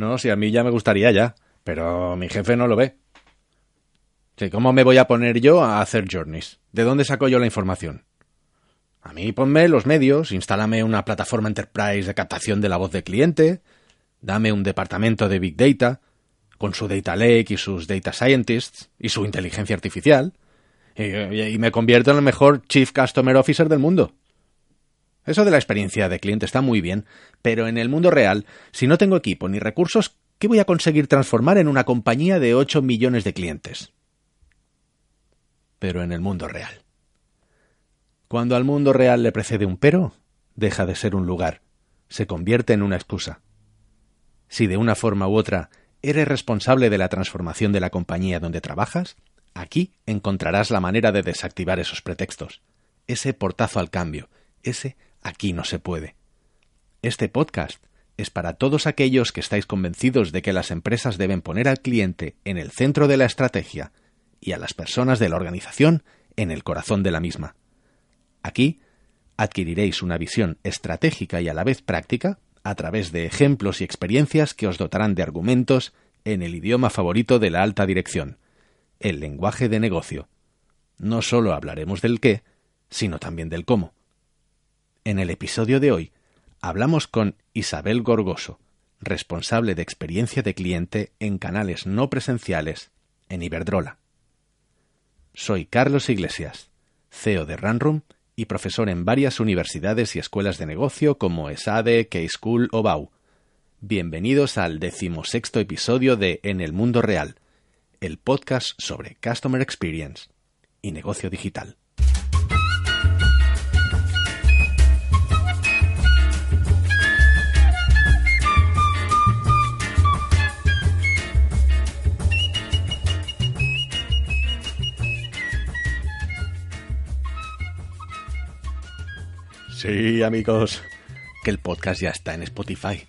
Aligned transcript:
No, 0.00 0.16
si 0.16 0.30
a 0.30 0.36
mí 0.36 0.50
ya 0.50 0.64
me 0.64 0.70
gustaría 0.70 1.10
ya, 1.10 1.34
pero 1.62 2.16
mi 2.16 2.30
jefe 2.30 2.56
no 2.56 2.66
lo 2.66 2.74
ve. 2.74 2.96
¿Cómo 4.50 4.72
me 4.72 4.82
voy 4.82 4.96
a 4.96 5.06
poner 5.06 5.42
yo 5.42 5.62
a 5.62 5.82
hacer 5.82 6.06
journeys? 6.10 6.58
¿De 6.72 6.84
dónde 6.84 7.04
saco 7.04 7.28
yo 7.28 7.38
la 7.38 7.44
información? 7.44 8.06
A 9.02 9.12
mí 9.12 9.30
ponme 9.32 9.68
los 9.68 9.84
medios, 9.84 10.32
instálame 10.32 10.82
una 10.82 11.04
plataforma 11.04 11.48
enterprise 11.48 12.06
de 12.06 12.14
captación 12.14 12.62
de 12.62 12.70
la 12.70 12.78
voz 12.78 12.92
del 12.92 13.04
cliente, 13.04 13.60
dame 14.22 14.52
un 14.52 14.62
departamento 14.62 15.28
de 15.28 15.38
Big 15.38 15.56
Data, 15.56 16.00
con 16.56 16.72
su 16.72 16.88
Data 16.88 17.14
Lake 17.14 17.48
y 17.50 17.56
sus 17.58 17.86
Data 17.86 18.14
Scientists 18.14 18.88
y 18.98 19.10
su 19.10 19.26
inteligencia 19.26 19.76
artificial, 19.76 20.32
y, 20.96 21.02
y 21.42 21.58
me 21.58 21.70
convierto 21.70 22.10
en 22.12 22.16
el 22.16 22.22
mejor 22.22 22.62
Chief 22.68 22.90
Customer 22.90 23.36
Officer 23.36 23.68
del 23.68 23.80
mundo. 23.80 24.14
Eso 25.30 25.44
de 25.44 25.52
la 25.52 25.58
experiencia 25.58 26.08
de 26.08 26.18
cliente 26.18 26.44
está 26.44 26.60
muy 26.60 26.80
bien, 26.80 27.06
pero 27.40 27.68
en 27.68 27.78
el 27.78 27.88
mundo 27.88 28.10
real, 28.10 28.46
si 28.72 28.88
no 28.88 28.98
tengo 28.98 29.16
equipo 29.16 29.48
ni 29.48 29.60
recursos, 29.60 30.16
¿qué 30.40 30.48
voy 30.48 30.58
a 30.58 30.64
conseguir 30.64 31.06
transformar 31.06 31.56
en 31.56 31.68
una 31.68 31.84
compañía 31.84 32.40
de 32.40 32.56
8 32.56 32.82
millones 32.82 33.22
de 33.22 33.32
clientes? 33.32 33.92
Pero 35.78 36.02
en 36.02 36.10
el 36.10 36.20
mundo 36.20 36.48
real. 36.48 36.82
Cuando 38.26 38.56
al 38.56 38.64
mundo 38.64 38.92
real 38.92 39.22
le 39.22 39.30
precede 39.30 39.66
un 39.66 39.76
pero, 39.76 40.14
deja 40.56 40.84
de 40.84 40.96
ser 40.96 41.14
un 41.14 41.26
lugar, 41.26 41.62
se 42.08 42.26
convierte 42.26 42.72
en 42.72 42.82
una 42.82 42.96
excusa. 42.96 43.40
Si 44.48 44.66
de 44.66 44.78
una 44.78 44.96
forma 44.96 45.28
u 45.28 45.36
otra 45.36 45.70
eres 46.02 46.26
responsable 46.26 46.90
de 46.90 46.98
la 46.98 47.08
transformación 47.08 47.70
de 47.70 47.78
la 47.78 47.90
compañía 47.90 48.40
donde 48.40 48.60
trabajas, 48.60 49.14
aquí 49.54 49.92
encontrarás 50.06 50.72
la 50.72 50.80
manera 50.80 51.12
de 51.12 51.22
desactivar 51.22 51.78
esos 51.78 52.02
pretextos, 52.02 52.62
ese 53.06 53.32
portazo 53.32 53.78
al 53.78 53.90
cambio, 53.90 54.28
ese 54.64 54.96
aquí 55.22 55.52
no 55.52 55.64
se 55.64 55.78
puede. 55.78 56.14
Este 57.02 57.28
podcast 57.28 57.82
es 58.16 58.30
para 58.30 58.54
todos 58.54 58.86
aquellos 58.86 59.32
que 59.32 59.40
estáis 59.40 59.66
convencidos 59.66 60.32
de 60.32 60.42
que 60.42 60.52
las 60.52 60.70
empresas 60.70 61.16
deben 61.16 61.40
poner 61.40 61.68
al 61.68 61.80
cliente 61.80 62.36
en 62.44 62.58
el 62.58 62.70
centro 62.70 63.08
de 63.08 63.16
la 63.16 63.24
estrategia 63.24 63.92
y 64.40 64.52
a 64.52 64.58
las 64.58 64.74
personas 64.74 65.18
de 65.18 65.28
la 65.28 65.36
organización 65.36 66.02
en 66.36 66.50
el 66.50 66.62
corazón 66.62 67.02
de 67.02 67.10
la 67.10 67.20
misma. 67.20 67.54
Aquí 68.42 68.80
adquiriréis 69.36 70.02
una 70.02 70.18
visión 70.18 70.58
estratégica 70.64 71.40
y 71.40 71.48
a 71.48 71.54
la 71.54 71.64
vez 71.64 71.80
práctica 71.82 72.38
a 72.62 72.74
través 72.74 73.10
de 73.12 73.24
ejemplos 73.24 73.80
y 73.80 73.84
experiencias 73.84 74.52
que 74.52 74.66
os 74.66 74.76
dotarán 74.76 75.14
de 75.14 75.22
argumentos 75.22 75.94
en 76.24 76.42
el 76.42 76.54
idioma 76.54 76.90
favorito 76.90 77.38
de 77.38 77.50
la 77.50 77.62
alta 77.62 77.86
dirección, 77.86 78.36
el 78.98 79.20
lenguaje 79.20 79.70
de 79.70 79.80
negocio. 79.80 80.28
No 80.98 81.22
solo 81.22 81.54
hablaremos 81.54 82.02
del 82.02 82.20
qué, 82.20 82.42
sino 82.90 83.18
también 83.18 83.48
del 83.48 83.64
cómo. 83.64 83.94
En 85.04 85.18
el 85.18 85.30
episodio 85.30 85.80
de 85.80 85.92
hoy 85.92 86.12
hablamos 86.60 87.06
con 87.06 87.34
Isabel 87.54 88.02
Gorgoso, 88.02 88.60
responsable 89.00 89.74
de 89.74 89.80
experiencia 89.80 90.42
de 90.42 90.52
cliente 90.52 91.12
en 91.20 91.38
canales 91.38 91.86
no 91.86 92.10
presenciales 92.10 92.90
en 93.30 93.42
Iberdrola. 93.42 93.96
Soy 95.32 95.64
Carlos 95.64 96.10
Iglesias, 96.10 96.68
CEO 97.10 97.46
de 97.46 97.56
Runroom 97.56 98.02
y 98.36 98.44
profesor 98.44 98.90
en 98.90 99.06
varias 99.06 99.40
universidades 99.40 100.16
y 100.16 100.18
escuelas 100.18 100.58
de 100.58 100.66
negocio 100.66 101.16
como 101.16 101.48
ESADE, 101.48 102.08
K-School 102.08 102.68
o 102.70 102.82
BAU. 102.82 103.10
Bienvenidos 103.80 104.58
al 104.58 104.80
decimosexto 104.80 105.60
episodio 105.60 106.16
de 106.16 106.40
En 106.42 106.60
el 106.60 106.74
Mundo 106.74 107.00
Real, 107.00 107.36
el 108.02 108.18
podcast 108.18 108.72
sobre 108.76 109.16
Customer 109.22 109.62
Experience 109.62 110.28
y 110.82 110.92
negocio 110.92 111.30
digital. 111.30 111.78
Sí, 129.80 130.22
amigos, 130.22 130.82
que 131.42 131.48
el 131.48 131.56
podcast 131.56 132.02
ya 132.02 132.10
está 132.10 132.34
en 132.34 132.42
Spotify. 132.42 133.02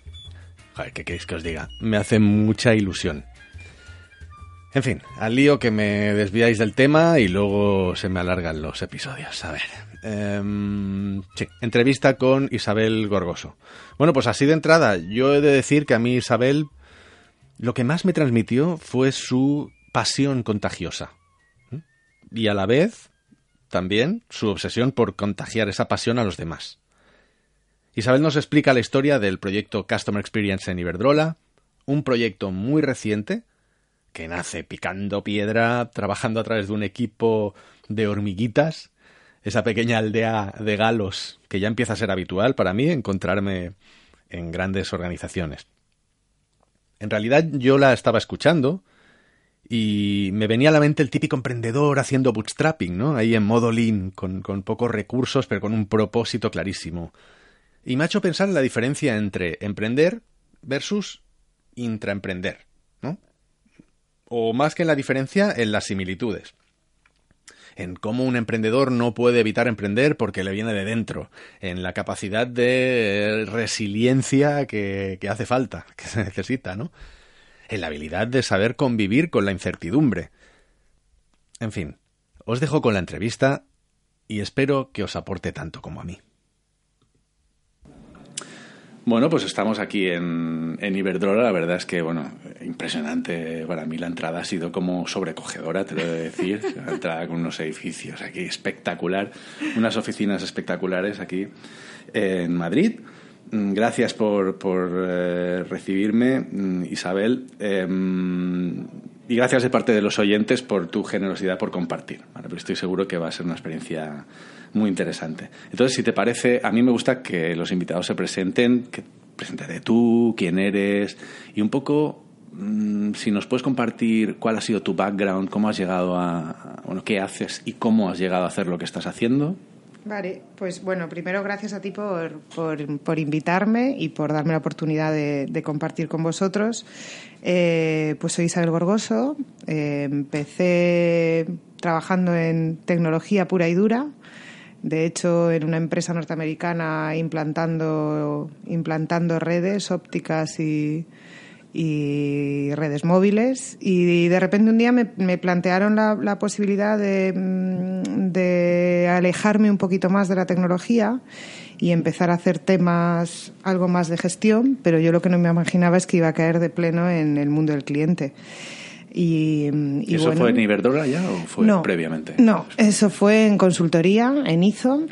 Joder, 0.74 0.94
¿qué 0.94 1.04
queréis 1.04 1.26
que 1.26 1.34
os 1.34 1.42
diga? 1.42 1.68
Me 1.82 1.98
hace 1.98 2.18
mucha 2.18 2.74
ilusión. 2.74 3.26
En 4.72 4.82
fin, 4.82 5.02
al 5.18 5.34
lío 5.34 5.58
que 5.58 5.70
me 5.70 6.14
desviáis 6.14 6.56
del 6.56 6.74
tema 6.74 7.18
y 7.18 7.28
luego 7.28 7.94
se 7.94 8.08
me 8.08 8.20
alargan 8.20 8.62
los 8.62 8.80
episodios. 8.80 9.44
A 9.44 9.52
ver. 9.52 9.60
Em, 10.02 11.20
sí, 11.34 11.46
entrevista 11.60 12.16
con 12.16 12.48
Isabel 12.50 13.06
Gorgoso. 13.06 13.54
Bueno, 13.98 14.14
pues 14.14 14.26
así 14.26 14.46
de 14.46 14.54
entrada, 14.54 14.96
yo 14.96 15.34
he 15.34 15.42
de 15.42 15.52
decir 15.52 15.84
que 15.84 15.92
a 15.92 15.98
mí 15.98 16.14
Isabel 16.14 16.68
lo 17.58 17.74
que 17.74 17.84
más 17.84 18.06
me 18.06 18.14
transmitió 18.14 18.78
fue 18.78 19.12
su 19.12 19.70
pasión 19.92 20.42
contagiosa. 20.42 21.10
¿Mm? 21.70 21.80
Y 22.30 22.48
a 22.48 22.54
la 22.54 22.64
vez 22.64 23.11
también 23.72 24.22
su 24.28 24.48
obsesión 24.48 24.92
por 24.92 25.16
contagiar 25.16 25.70
esa 25.70 25.88
pasión 25.88 26.18
a 26.18 26.24
los 26.24 26.36
demás. 26.36 26.78
Isabel 27.94 28.20
nos 28.20 28.36
explica 28.36 28.74
la 28.74 28.80
historia 28.80 29.18
del 29.18 29.38
proyecto 29.38 29.86
Customer 29.86 30.20
Experience 30.20 30.70
en 30.70 30.78
Iberdrola, 30.78 31.38
un 31.86 32.04
proyecto 32.04 32.50
muy 32.50 32.82
reciente 32.82 33.44
que 34.12 34.28
nace 34.28 34.62
picando 34.62 35.24
piedra, 35.24 35.90
trabajando 35.90 36.38
a 36.38 36.44
través 36.44 36.68
de 36.68 36.74
un 36.74 36.82
equipo 36.82 37.54
de 37.88 38.06
hormiguitas, 38.08 38.90
esa 39.42 39.64
pequeña 39.64 39.96
aldea 39.96 40.54
de 40.60 40.76
galos 40.76 41.40
que 41.48 41.58
ya 41.58 41.66
empieza 41.66 41.94
a 41.94 41.96
ser 41.96 42.10
habitual 42.10 42.54
para 42.54 42.74
mí 42.74 42.90
encontrarme 42.90 43.72
en 44.28 44.52
grandes 44.52 44.92
organizaciones. 44.92 45.66
En 47.00 47.08
realidad 47.08 47.46
yo 47.50 47.78
la 47.78 47.94
estaba 47.94 48.18
escuchando 48.18 48.84
y 49.74 50.28
me 50.34 50.48
venía 50.48 50.68
a 50.68 50.72
la 50.72 50.80
mente 50.80 51.02
el 51.02 51.08
típico 51.08 51.34
emprendedor 51.34 51.98
haciendo 51.98 52.34
bootstrapping, 52.34 52.98
¿no? 52.98 53.16
Ahí 53.16 53.34
en 53.34 53.42
modo 53.42 53.72
lean, 53.72 54.10
con, 54.10 54.42
con 54.42 54.62
pocos 54.62 54.90
recursos, 54.90 55.46
pero 55.46 55.62
con 55.62 55.72
un 55.72 55.86
propósito 55.86 56.50
clarísimo. 56.50 57.14
Y 57.82 57.96
me 57.96 58.04
ha 58.04 58.06
hecho 58.06 58.20
pensar 58.20 58.48
en 58.48 58.54
la 58.54 58.60
diferencia 58.60 59.16
entre 59.16 59.56
emprender 59.62 60.20
versus 60.60 61.22
intraemprender, 61.74 62.66
¿no? 63.00 63.16
O 64.26 64.52
más 64.52 64.74
que 64.74 64.82
en 64.82 64.88
la 64.88 64.94
diferencia, 64.94 65.50
en 65.56 65.72
las 65.72 65.84
similitudes. 65.84 66.52
En 67.74 67.96
cómo 67.96 68.24
un 68.24 68.36
emprendedor 68.36 68.92
no 68.92 69.14
puede 69.14 69.40
evitar 69.40 69.68
emprender 69.68 70.18
porque 70.18 70.44
le 70.44 70.52
viene 70.52 70.74
de 70.74 70.84
dentro. 70.84 71.30
En 71.60 71.82
la 71.82 71.94
capacidad 71.94 72.46
de 72.46 73.46
resiliencia 73.50 74.66
que, 74.66 75.16
que 75.18 75.30
hace 75.30 75.46
falta, 75.46 75.86
que 75.96 76.04
se 76.08 76.22
necesita, 76.22 76.76
¿no? 76.76 76.92
En 77.72 77.80
la 77.80 77.86
habilidad 77.86 78.26
de 78.26 78.42
saber 78.42 78.76
convivir 78.76 79.30
con 79.30 79.46
la 79.46 79.52
incertidumbre. 79.52 80.30
En 81.58 81.72
fin, 81.72 81.96
os 82.44 82.60
dejo 82.60 82.82
con 82.82 82.92
la 82.92 83.00
entrevista 83.00 83.64
y 84.28 84.40
espero 84.40 84.90
que 84.92 85.02
os 85.02 85.16
aporte 85.16 85.52
tanto 85.52 85.80
como 85.80 86.02
a 86.02 86.04
mí. 86.04 86.20
Bueno, 89.06 89.30
pues 89.30 89.44
estamos 89.44 89.78
aquí 89.78 90.06
en, 90.06 90.76
en, 90.80 90.96
Iberdrola. 90.96 91.42
La 91.42 91.50
verdad 91.50 91.76
es 91.76 91.86
que, 91.86 92.02
bueno, 92.02 92.30
impresionante. 92.60 93.64
Para 93.66 93.86
mí 93.86 93.96
la 93.96 94.06
entrada 94.06 94.40
ha 94.40 94.44
sido 94.44 94.70
como 94.70 95.08
sobrecogedora, 95.08 95.86
te 95.86 95.94
lo 95.94 96.02
he 96.02 96.06
de 96.06 96.22
decir. 96.24 96.60
La 96.86 96.92
entrada 96.92 97.26
con 97.26 97.40
unos 97.40 97.58
edificios 97.58 98.20
aquí 98.20 98.40
espectacular, 98.40 99.32
unas 99.76 99.96
oficinas 99.96 100.42
espectaculares 100.42 101.20
aquí 101.20 101.48
en 102.12 102.54
Madrid. 102.54 103.00
Mm, 103.50 103.72
gracias 103.72 104.14
por, 104.14 104.58
por 104.58 104.90
eh, 105.08 105.64
recibirme, 105.68 106.40
mm, 106.40 106.84
Isabel. 106.90 107.46
Em, 107.58 108.86
y 109.28 109.36
gracias 109.36 109.62
de 109.62 109.70
parte 109.70 109.92
de 109.92 110.02
los 110.02 110.18
oyentes 110.18 110.62
por 110.62 110.88
tu 110.88 111.04
generosidad 111.04 111.58
por 111.58 111.70
compartir. 111.70 112.20
pero 112.42 112.56
estoy 112.56 112.76
seguro 112.76 113.06
que 113.06 113.18
va 113.18 113.28
a 113.28 113.32
ser 113.32 113.46
una 113.46 113.54
experiencia 113.54 114.26
muy 114.74 114.88
interesante. 114.88 115.50
Entonces, 115.70 115.94
si 115.94 116.02
te 116.02 116.12
parece, 116.12 116.60
a 116.62 116.72
mí 116.72 116.82
me 116.82 116.90
gusta 116.90 117.22
que 117.22 117.54
los 117.54 117.72
invitados 117.72 118.06
se 118.06 118.14
presenten, 118.14 118.84
que 118.90 119.04
de 119.68 119.80
tú, 119.80 120.34
quién 120.36 120.58
eres 120.58 121.16
y 121.54 121.60
un 121.60 121.68
poco 121.68 122.24
mm, 122.52 123.14
si 123.14 123.30
nos 123.30 123.46
puedes 123.46 123.62
compartir 123.62 124.36
cuál 124.36 124.56
ha 124.56 124.60
sido 124.60 124.82
tu 124.82 124.94
background, 124.94 125.48
cómo 125.50 125.68
has 125.68 125.76
llegado 125.76 126.16
a, 126.16 126.82
bueno, 126.84 127.04
qué 127.04 127.20
haces 127.20 127.62
y 127.64 127.74
cómo 127.74 128.08
has 128.08 128.18
llegado 128.18 128.44
a 128.44 128.48
hacer 128.48 128.66
lo 128.66 128.78
que 128.78 128.84
estás 128.84 129.06
haciendo, 129.06 129.56
Vale, 130.04 130.42
pues 130.56 130.82
bueno, 130.82 131.08
primero 131.08 131.44
gracias 131.44 131.72
a 131.72 131.80
ti 131.80 131.92
por, 131.92 132.40
por, 132.40 133.18
invitarme 133.20 133.94
y 133.96 134.08
por 134.08 134.32
darme 134.32 134.50
la 134.50 134.58
oportunidad 134.58 135.12
de, 135.12 135.62
compartir 135.64 136.08
con 136.08 136.24
vosotros. 136.24 136.84
Eh, 137.42 138.16
pues 138.20 138.32
soy 138.32 138.46
Isabel 138.46 138.70
Gorgoso, 138.70 139.36
eh, 139.68 140.08
empecé 140.10 141.46
trabajando 141.80 142.34
en 142.34 142.78
tecnología 142.78 143.46
pura 143.46 143.68
y 143.68 143.74
dura, 143.74 144.08
de 144.82 145.06
hecho 145.06 145.52
en 145.52 145.64
una 145.64 145.76
empresa 145.76 146.12
norteamericana 146.14 147.14
implantando, 147.14 148.50
implantando 148.66 149.38
redes 149.38 149.92
ópticas 149.92 150.58
y, 150.58 151.06
y 151.74 152.70
redes 152.74 153.04
móviles 153.04 153.78
y 153.80 154.28
de 154.28 154.40
repente 154.40 154.70
un 154.70 154.78
día 154.78 154.92
me, 154.92 155.06
plantearon 155.38 155.96
la, 155.96 156.38
posibilidad 156.38 156.98
mm, 156.98 158.30
de, 158.32 159.08
alejarme 159.10 159.70
un 159.70 159.78
poquito 159.78 160.10
más 160.10 160.28
de 160.28 160.34
la 160.34 160.46
tecnología 160.46 161.20
y 161.78 161.90
empezar 161.90 162.30
a 162.30 162.34
hacer 162.34 162.58
temas 162.58 163.52
algo 163.62 163.88
más 163.88 164.08
de 164.08 164.18
gestión, 164.18 164.78
pero 164.82 165.00
yo 165.00 165.12
lo 165.12 165.22
que 165.22 165.30
no 165.30 165.38
me 165.38 165.48
imaginaba 165.48 165.96
es 165.96 166.06
que 166.06 166.18
iba 166.18 166.28
a 166.28 166.32
caer 166.32 166.58
de 166.60 166.70
pleno 166.70 167.08
en 167.10 167.38
el 167.38 167.48
mundo 167.48 167.72
del 167.72 167.84
cliente. 167.84 168.34
Y, 169.14 169.68
eso 170.08 170.32
fue 170.32 170.50
en 170.50 170.60
Iberdrola 170.60 171.06
ya 171.06 171.22
o 171.28 171.46
fue 171.46 171.66
previamente? 171.82 172.34
No, 172.38 172.64
eso 172.78 173.10
fue 173.10 173.46
en 173.46 173.58
consultoría, 173.58 174.32
en 174.46 174.62
IZO. 174.62 175.06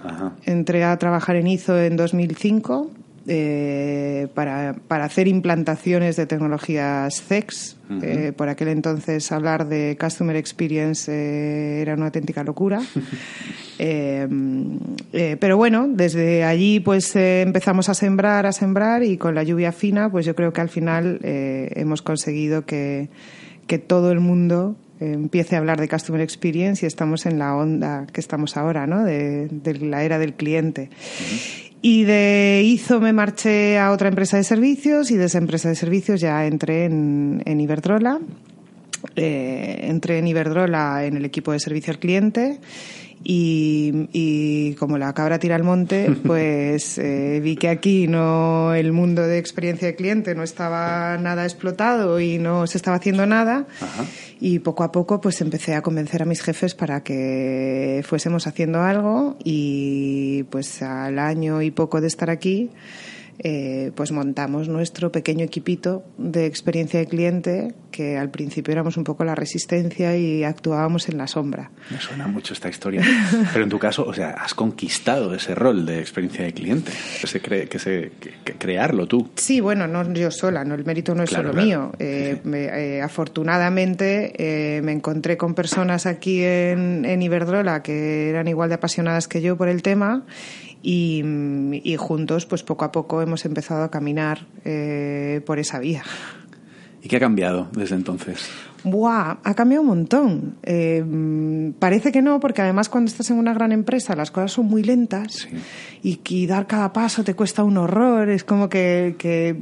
Entré 0.47 0.85
a 0.85 0.97
trabajar 0.97 1.37
en 1.37 1.47
IZO 1.47 1.79
en 1.79 1.97
2005 1.97 2.91
eh, 3.27 4.29
para, 4.35 4.75
para, 4.89 5.05
hacer 5.05 5.29
implantaciones 5.29 6.17
de 6.17 6.27
tecnologías 6.27 7.23
CEX. 7.23 7.77
Eh, 8.03 8.33
por 8.37 8.49
aquel 8.49 8.69
entonces 8.69 9.33
hablar 9.33 9.69
de 9.69 9.99
Customer 10.01 10.37
Experience 10.37 11.11
eh, 11.13 11.83
era 11.83 11.95
una 11.95 12.07
auténtica 12.07 12.45
locura. 12.45 12.81
pero 13.79 15.57
bueno, 15.57 15.89
desde 15.89 16.45
allí 16.45 16.81
pues 16.81 17.17
empezamos 17.17 17.89
a 17.89 17.95
sembrar, 17.95 18.47
a 18.47 18.53
sembrar 18.53 19.03
y 19.03 19.17
con 19.17 19.35
la 19.35 19.43
lluvia 19.43 19.73
fina 19.73 20.11
pues 20.11 20.25
yo 20.25 20.35
creo 20.37 20.53
que 20.53 20.61
al 20.61 20.69
final 20.69 21.19
hemos 21.23 22.03
conseguido 22.03 22.65
que, 22.65 23.09
que 23.67 23.79
todo 23.79 24.13
el 24.13 24.21
mundo 24.21 24.77
empiece 25.01 25.57
a 25.57 25.59
hablar 25.59 25.81
de 25.81 25.89
Customer 25.89 26.21
Experience 26.21 26.85
y 26.85 26.87
estamos 26.87 27.27
en 27.27 27.39
la 27.39 27.57
onda 27.57 28.07
que 28.13 28.21
estamos 28.21 28.57
ahora, 28.57 28.87
¿no? 28.87 29.05
De, 29.05 29.49
la 29.81 30.05
era 30.05 30.19
del 30.19 30.35
cliente. 30.35 30.91
Y 31.82 32.05
de 32.05 32.62
IZO 32.65 33.00
me 33.00 33.12
marché 33.12 33.79
a 33.79 33.93
otra 33.93 34.09
empresa 34.09 34.37
de 34.37 34.44
servicios 34.44 35.11
y 35.11 35.17
de 35.17 35.27
esa 35.27 35.38
empresa 35.38 35.69
de 35.69 35.75
servicios 35.75 36.21
ya 36.21 36.47
entré 36.47 36.85
en, 36.85 37.43
en 37.47 37.61
Iberdrola. 37.61 38.21
Eh, 39.17 39.81
entré 39.85 40.19
en 40.19 40.29
Iberdrola 40.29 41.06
en 41.06 41.17
el 41.17 41.25
equipo 41.25 41.53
de 41.53 41.61
servicio 41.61 41.93
al 41.93 41.99
cliente 41.99 42.61
y, 43.23 44.75
como 44.79 44.97
la 44.97 45.13
cabra 45.13 45.39
tira 45.39 45.57
al 45.57 45.63
monte, 45.63 46.11
pues 46.27 46.99
eh, 46.99 47.41
vi 47.43 47.57
que 47.57 47.69
aquí 47.69 48.07
no 48.07 48.75
el 48.75 48.93
mundo 48.93 49.23
de 49.23 49.39
experiencia 49.39 49.89
de 49.89 49.95
cliente 49.95 50.35
no 50.35 50.43
estaba 50.43 51.19
nada 51.19 51.45
explotado 51.45 52.21
y 52.21 52.39
no 52.39 52.67
se 52.67 52.79
estaba 52.79 52.97
haciendo 52.97 53.27
nada. 53.27 53.67
Y 54.41 54.61
poco 54.61 54.85
a 54.85 54.93
poco 54.93 55.21
pues 55.21 55.41
empecé 55.43 55.75
a 55.75 55.83
convencer 55.83 56.23
a 56.23 56.25
mis 56.25 56.43
jefes 56.43 56.75
para 56.75 57.03
que 57.03 58.03
fuésemos 58.07 58.47
haciendo 58.47 58.81
algo 58.83 59.37
y 59.45 60.45
pues 60.45 60.83
al 60.83 61.19
año 61.19 61.61
y 61.61 61.71
poco 61.71 62.01
de 62.01 62.07
estar 62.07 62.31
aquí 62.31 62.71
eh, 63.43 63.91
pues 63.95 64.13
montamos 64.13 64.69
nuestro 64.69 65.11
pequeño 65.11 65.47
equipito 65.47 66.05
de 66.19 66.45
experiencia 66.45 67.01
de 67.01 67.07
cliente 67.07 67.75
que 67.91 68.19
al 68.19 68.31
principio 68.31 68.73
éramos 68.73 68.99
un 68.99 69.05
poco 69.05 69.25
la 69.25 69.35
resistencia 69.35 70.15
y 70.17 70.45
actuábamos 70.45 71.09
en 71.09 71.17
la 71.17 71.27
sombra. 71.27 71.71
Me 71.91 71.99
suena 71.99 72.27
mucho 72.27 72.53
esta 72.53 72.69
historia. 72.69 73.03
Pero 73.53 73.65
en 73.65 73.71
tu 73.71 73.79
caso, 73.79 74.05
o 74.05 74.13
sea, 74.13 74.33
has 74.33 74.53
conquistado 74.53 75.35
ese 75.35 75.55
rol 75.55 75.87
de 75.87 76.01
experiencia 76.01 76.45
de 76.45 76.53
cliente, 76.53 76.93
que 77.21 77.27
se, 77.27 77.41
que 77.41 77.79
se 77.79 78.13
crearlo 78.59 79.07
tú. 79.07 79.31
Sí, 79.37 79.61
bueno, 79.61 79.87
no 79.87 80.13
yo 80.13 80.31
sola, 80.31 80.63
no 80.65 80.75
el 80.75 80.85
mérito 80.85 81.15
no 81.15 81.23
es 81.23 81.31
solo 81.31 81.55
mío. 81.55 81.93
Eh, 81.99 82.41
eh, 82.45 83.01
afortunadamente 83.03 84.81
me 84.83 84.93
encontré 84.93 85.39
con 85.39 85.55
personas 85.55 86.05
aquí 86.05 86.43
en, 86.45 87.07
en 87.07 87.23
Iberdrola 87.23 87.83
que 87.83 88.29
eran 88.29 88.49
igual 88.49 88.69
de 88.69 88.75
apasionadas 88.75 89.29
que 89.29 89.41
yo 89.41 89.57
por 89.57 89.69
el 89.69 89.83
tema 89.83 90.25
y, 90.82 91.97
juntos, 91.99 92.47
pues 92.47 92.62
poco 92.62 92.85
a 92.85 92.93
poco 92.93 93.23
hemos 93.23 93.44
empezado 93.44 93.85
a 93.85 93.91
caminar 93.91 94.47
eh, 94.65 95.43
por 95.44 95.59
esa 95.59 95.79
vía. 95.79 96.03
¿Y 97.03 97.09
qué 97.09 97.17
ha 97.17 97.21
cambiado 97.21 97.69
desde 97.73 97.94
entonces? 97.94 98.50
Buah, 98.85 99.38
ha 99.43 99.55
cambiado 99.55 99.82
un 99.82 99.88
montón. 99.88 100.56
Eh, 100.62 101.73
parece 101.79 102.12
que 102.12 102.23
no, 102.23 102.41
porque 102.41 102.62
además 102.62 102.88
cuando 102.88 103.11
estás 103.11 103.31
en 103.31 103.38
una 103.38 103.53
gran 103.53 103.73
empresa 103.73 104.15
las 104.17 104.31
cosas 104.31 104.53
son 104.53 104.67
muy 104.67 104.82
lentas 104.82 105.49
y, 106.03 106.47
dar 106.47 106.67
cada 106.67 106.93
paso 106.93 107.23
te 107.25 107.35
cuesta 107.35 107.62
un 107.62 107.77
horror. 107.77 108.31
Es 108.31 108.44
como 108.44 108.69
que, 108.69 109.15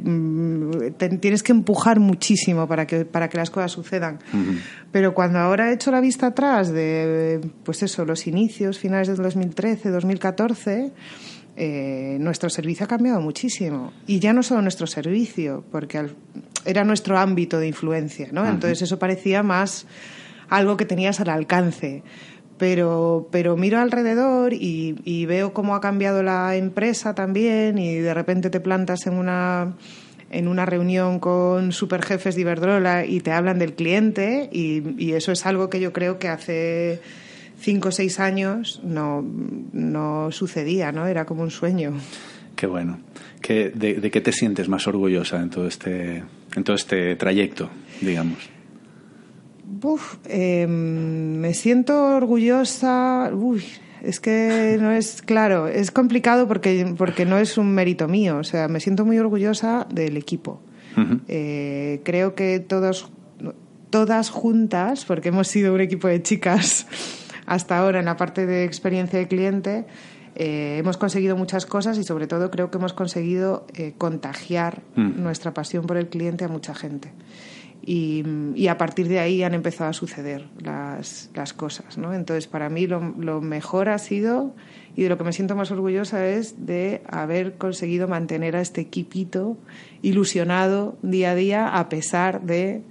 mm, 0.04 1.18
tienes 1.20 1.42
que 1.42 1.52
empujar 1.52 2.00
muchísimo 2.00 2.66
para 2.68 2.86
que, 2.86 3.04
para 3.04 3.28
que 3.28 3.38
las 3.38 3.50
cosas 3.50 3.72
sucedan. 3.72 4.18
Pero 4.92 5.14
cuando 5.14 5.38
ahora 5.38 5.70
he 5.70 5.74
hecho 5.74 5.90
la 5.90 6.00
vista 6.00 6.28
atrás 6.28 6.72
de, 6.72 7.40
pues 7.64 7.82
eso, 7.82 8.04
los 8.04 8.26
inicios, 8.26 8.78
finales 8.78 9.08
del 9.08 9.18
2013, 9.18 9.90
2014 9.90 10.92
eh, 11.60 12.18
nuestro 12.20 12.48
servicio 12.50 12.84
ha 12.84 12.88
cambiado 12.88 13.20
muchísimo. 13.20 13.92
Y 14.06 14.20
ya 14.20 14.32
no 14.32 14.44
solo 14.44 14.62
nuestro 14.62 14.86
servicio, 14.86 15.64
porque 15.72 16.06
era 16.64 16.84
nuestro 16.84 17.18
ámbito 17.18 17.58
de 17.58 17.66
influencia, 17.66 18.28
¿no? 18.30 18.46
Entonces 18.46 18.82
eso 18.82 19.00
parecía 19.00 19.42
más 19.42 19.84
algo 20.48 20.76
que 20.76 20.84
tenías 20.84 21.18
al 21.18 21.30
alcance. 21.30 22.04
Pero, 22.58 23.28
pero 23.32 23.56
miro 23.56 23.80
alrededor 23.80 24.52
y, 24.52 25.26
veo 25.26 25.52
cómo 25.52 25.74
ha 25.74 25.80
cambiado 25.80 26.22
la 26.22 26.54
empresa 26.54 27.16
también 27.16 27.76
y 27.76 27.96
de 27.96 28.14
repente 28.14 28.50
te 28.50 28.60
plantas 28.60 29.06
en 29.06 29.14
una 29.14 29.74
en 30.30 30.46
una 30.46 30.66
reunión 30.66 31.20
con 31.20 31.72
superjefes 31.72 32.34
de 32.34 32.42
Iberdrola 32.42 33.06
y 33.06 33.20
te 33.20 33.32
hablan 33.32 33.58
del 33.58 33.74
cliente 33.74 34.50
y 34.52 35.12
eso 35.12 35.32
es 35.32 35.46
algo 35.46 35.70
que 35.70 35.80
yo 35.80 35.92
creo 35.92 36.18
que 36.18 36.28
hace 36.28 37.00
cinco 37.58 37.88
o 37.88 37.92
seis 37.92 38.20
años 38.20 38.80
no, 38.84 39.24
no 39.72 40.30
sucedía, 40.30 40.92
¿no? 40.92 41.06
Era 41.06 41.24
como 41.24 41.42
un 41.42 41.50
sueño. 41.50 41.94
Qué 42.56 42.66
bueno. 42.66 42.98
¿Qué, 43.40 43.70
de, 43.70 44.10
qué 44.10 44.20
te 44.20 44.32
sientes 44.32 44.68
más 44.68 44.86
orgullosa 44.86 45.40
en 45.40 45.50
todo 45.50 45.66
este, 45.66 46.24
en 46.56 46.64
todo 46.64 46.74
este 46.74 47.14
trayecto, 47.16 47.70
digamos? 48.00 48.50
Em, 50.24 51.36
me 51.38 51.54
siento 51.54 52.16
orgullosa. 52.16 53.30
Uy, 53.32 53.62
es 54.02 54.18
que 54.18 54.76
no 54.80 54.90
es 54.90 55.22
claro, 55.22 55.68
es 55.68 55.90
complicado 55.90 56.48
porque, 56.48 56.94
porque 56.96 57.24
no 57.24 57.38
es 57.38 57.58
un 57.58 57.72
mérito 57.74 58.08
mío. 58.08 58.38
O 58.38 58.44
sea, 58.44 58.66
me 58.68 58.80
siento 58.80 59.04
muy 59.04 59.18
orgullosa 59.18 59.86
del 59.92 60.16
equipo. 60.16 60.60
Eh, 61.28 62.00
creo 62.02 62.34
que 62.34 62.58
todos, 62.58 63.08
todas 63.88 64.30
juntas, 64.30 65.04
porque 65.04 65.28
hemos 65.28 65.46
sido 65.46 65.72
un 65.72 65.80
equipo 65.80 66.08
de 66.08 66.20
chicas 66.20 66.88
hasta 67.48 67.78
ahora 67.78 67.98
en 67.98 68.04
la 68.04 68.16
parte 68.16 68.44
de 68.44 68.64
experiencia 68.64 69.18
de 69.18 69.26
cliente 69.26 69.86
eh, 70.34 70.76
hemos 70.78 70.98
conseguido 70.98 71.34
muchas 71.34 71.64
cosas 71.64 71.96
y 71.96 72.04
sobre 72.04 72.26
todo 72.26 72.50
creo 72.50 72.70
que 72.70 72.76
hemos 72.76 72.92
conseguido 72.92 73.66
eh, 73.74 73.94
contagiar 73.96 74.82
mm. 74.94 75.22
nuestra 75.22 75.54
pasión 75.54 75.86
por 75.86 75.96
el 75.96 76.08
cliente 76.08 76.44
a 76.44 76.48
mucha 76.48 76.74
gente. 76.74 77.10
Y, 77.90 78.68
a 78.68 78.76
partir 78.76 79.08
de 79.08 79.18
ahí 79.18 79.42
han 79.42 79.54
empezado 79.54 79.88
a 79.88 79.92
suceder 79.94 80.46
las, 80.60 81.30
las 81.34 81.54
cosas. 81.54 81.96
¿no? 81.96 82.12
Entonces, 82.12 82.46
para 82.46 82.68
mí 82.68 82.86
lo, 82.86 83.14
lo, 83.18 83.40
mejor 83.40 83.88
ha 83.88 83.96
sido, 83.96 84.54
y 84.94 85.04
de 85.04 85.08
lo 85.08 85.16
que 85.16 85.24
me 85.24 85.32
siento 85.32 85.56
más 85.56 85.70
orgullosa, 85.70 86.26
es 86.26 86.66
de 86.66 87.00
haber 87.08 87.54
conseguido 87.54 88.06
mantener 88.06 88.56
a 88.56 88.60
este 88.60 88.82
equipito 88.82 89.56
ilusionado 90.02 90.98
día 91.00 91.30
a 91.30 91.34
día 91.34 91.66
a 91.66 91.88
pesar 91.88 92.42
de 92.42 92.82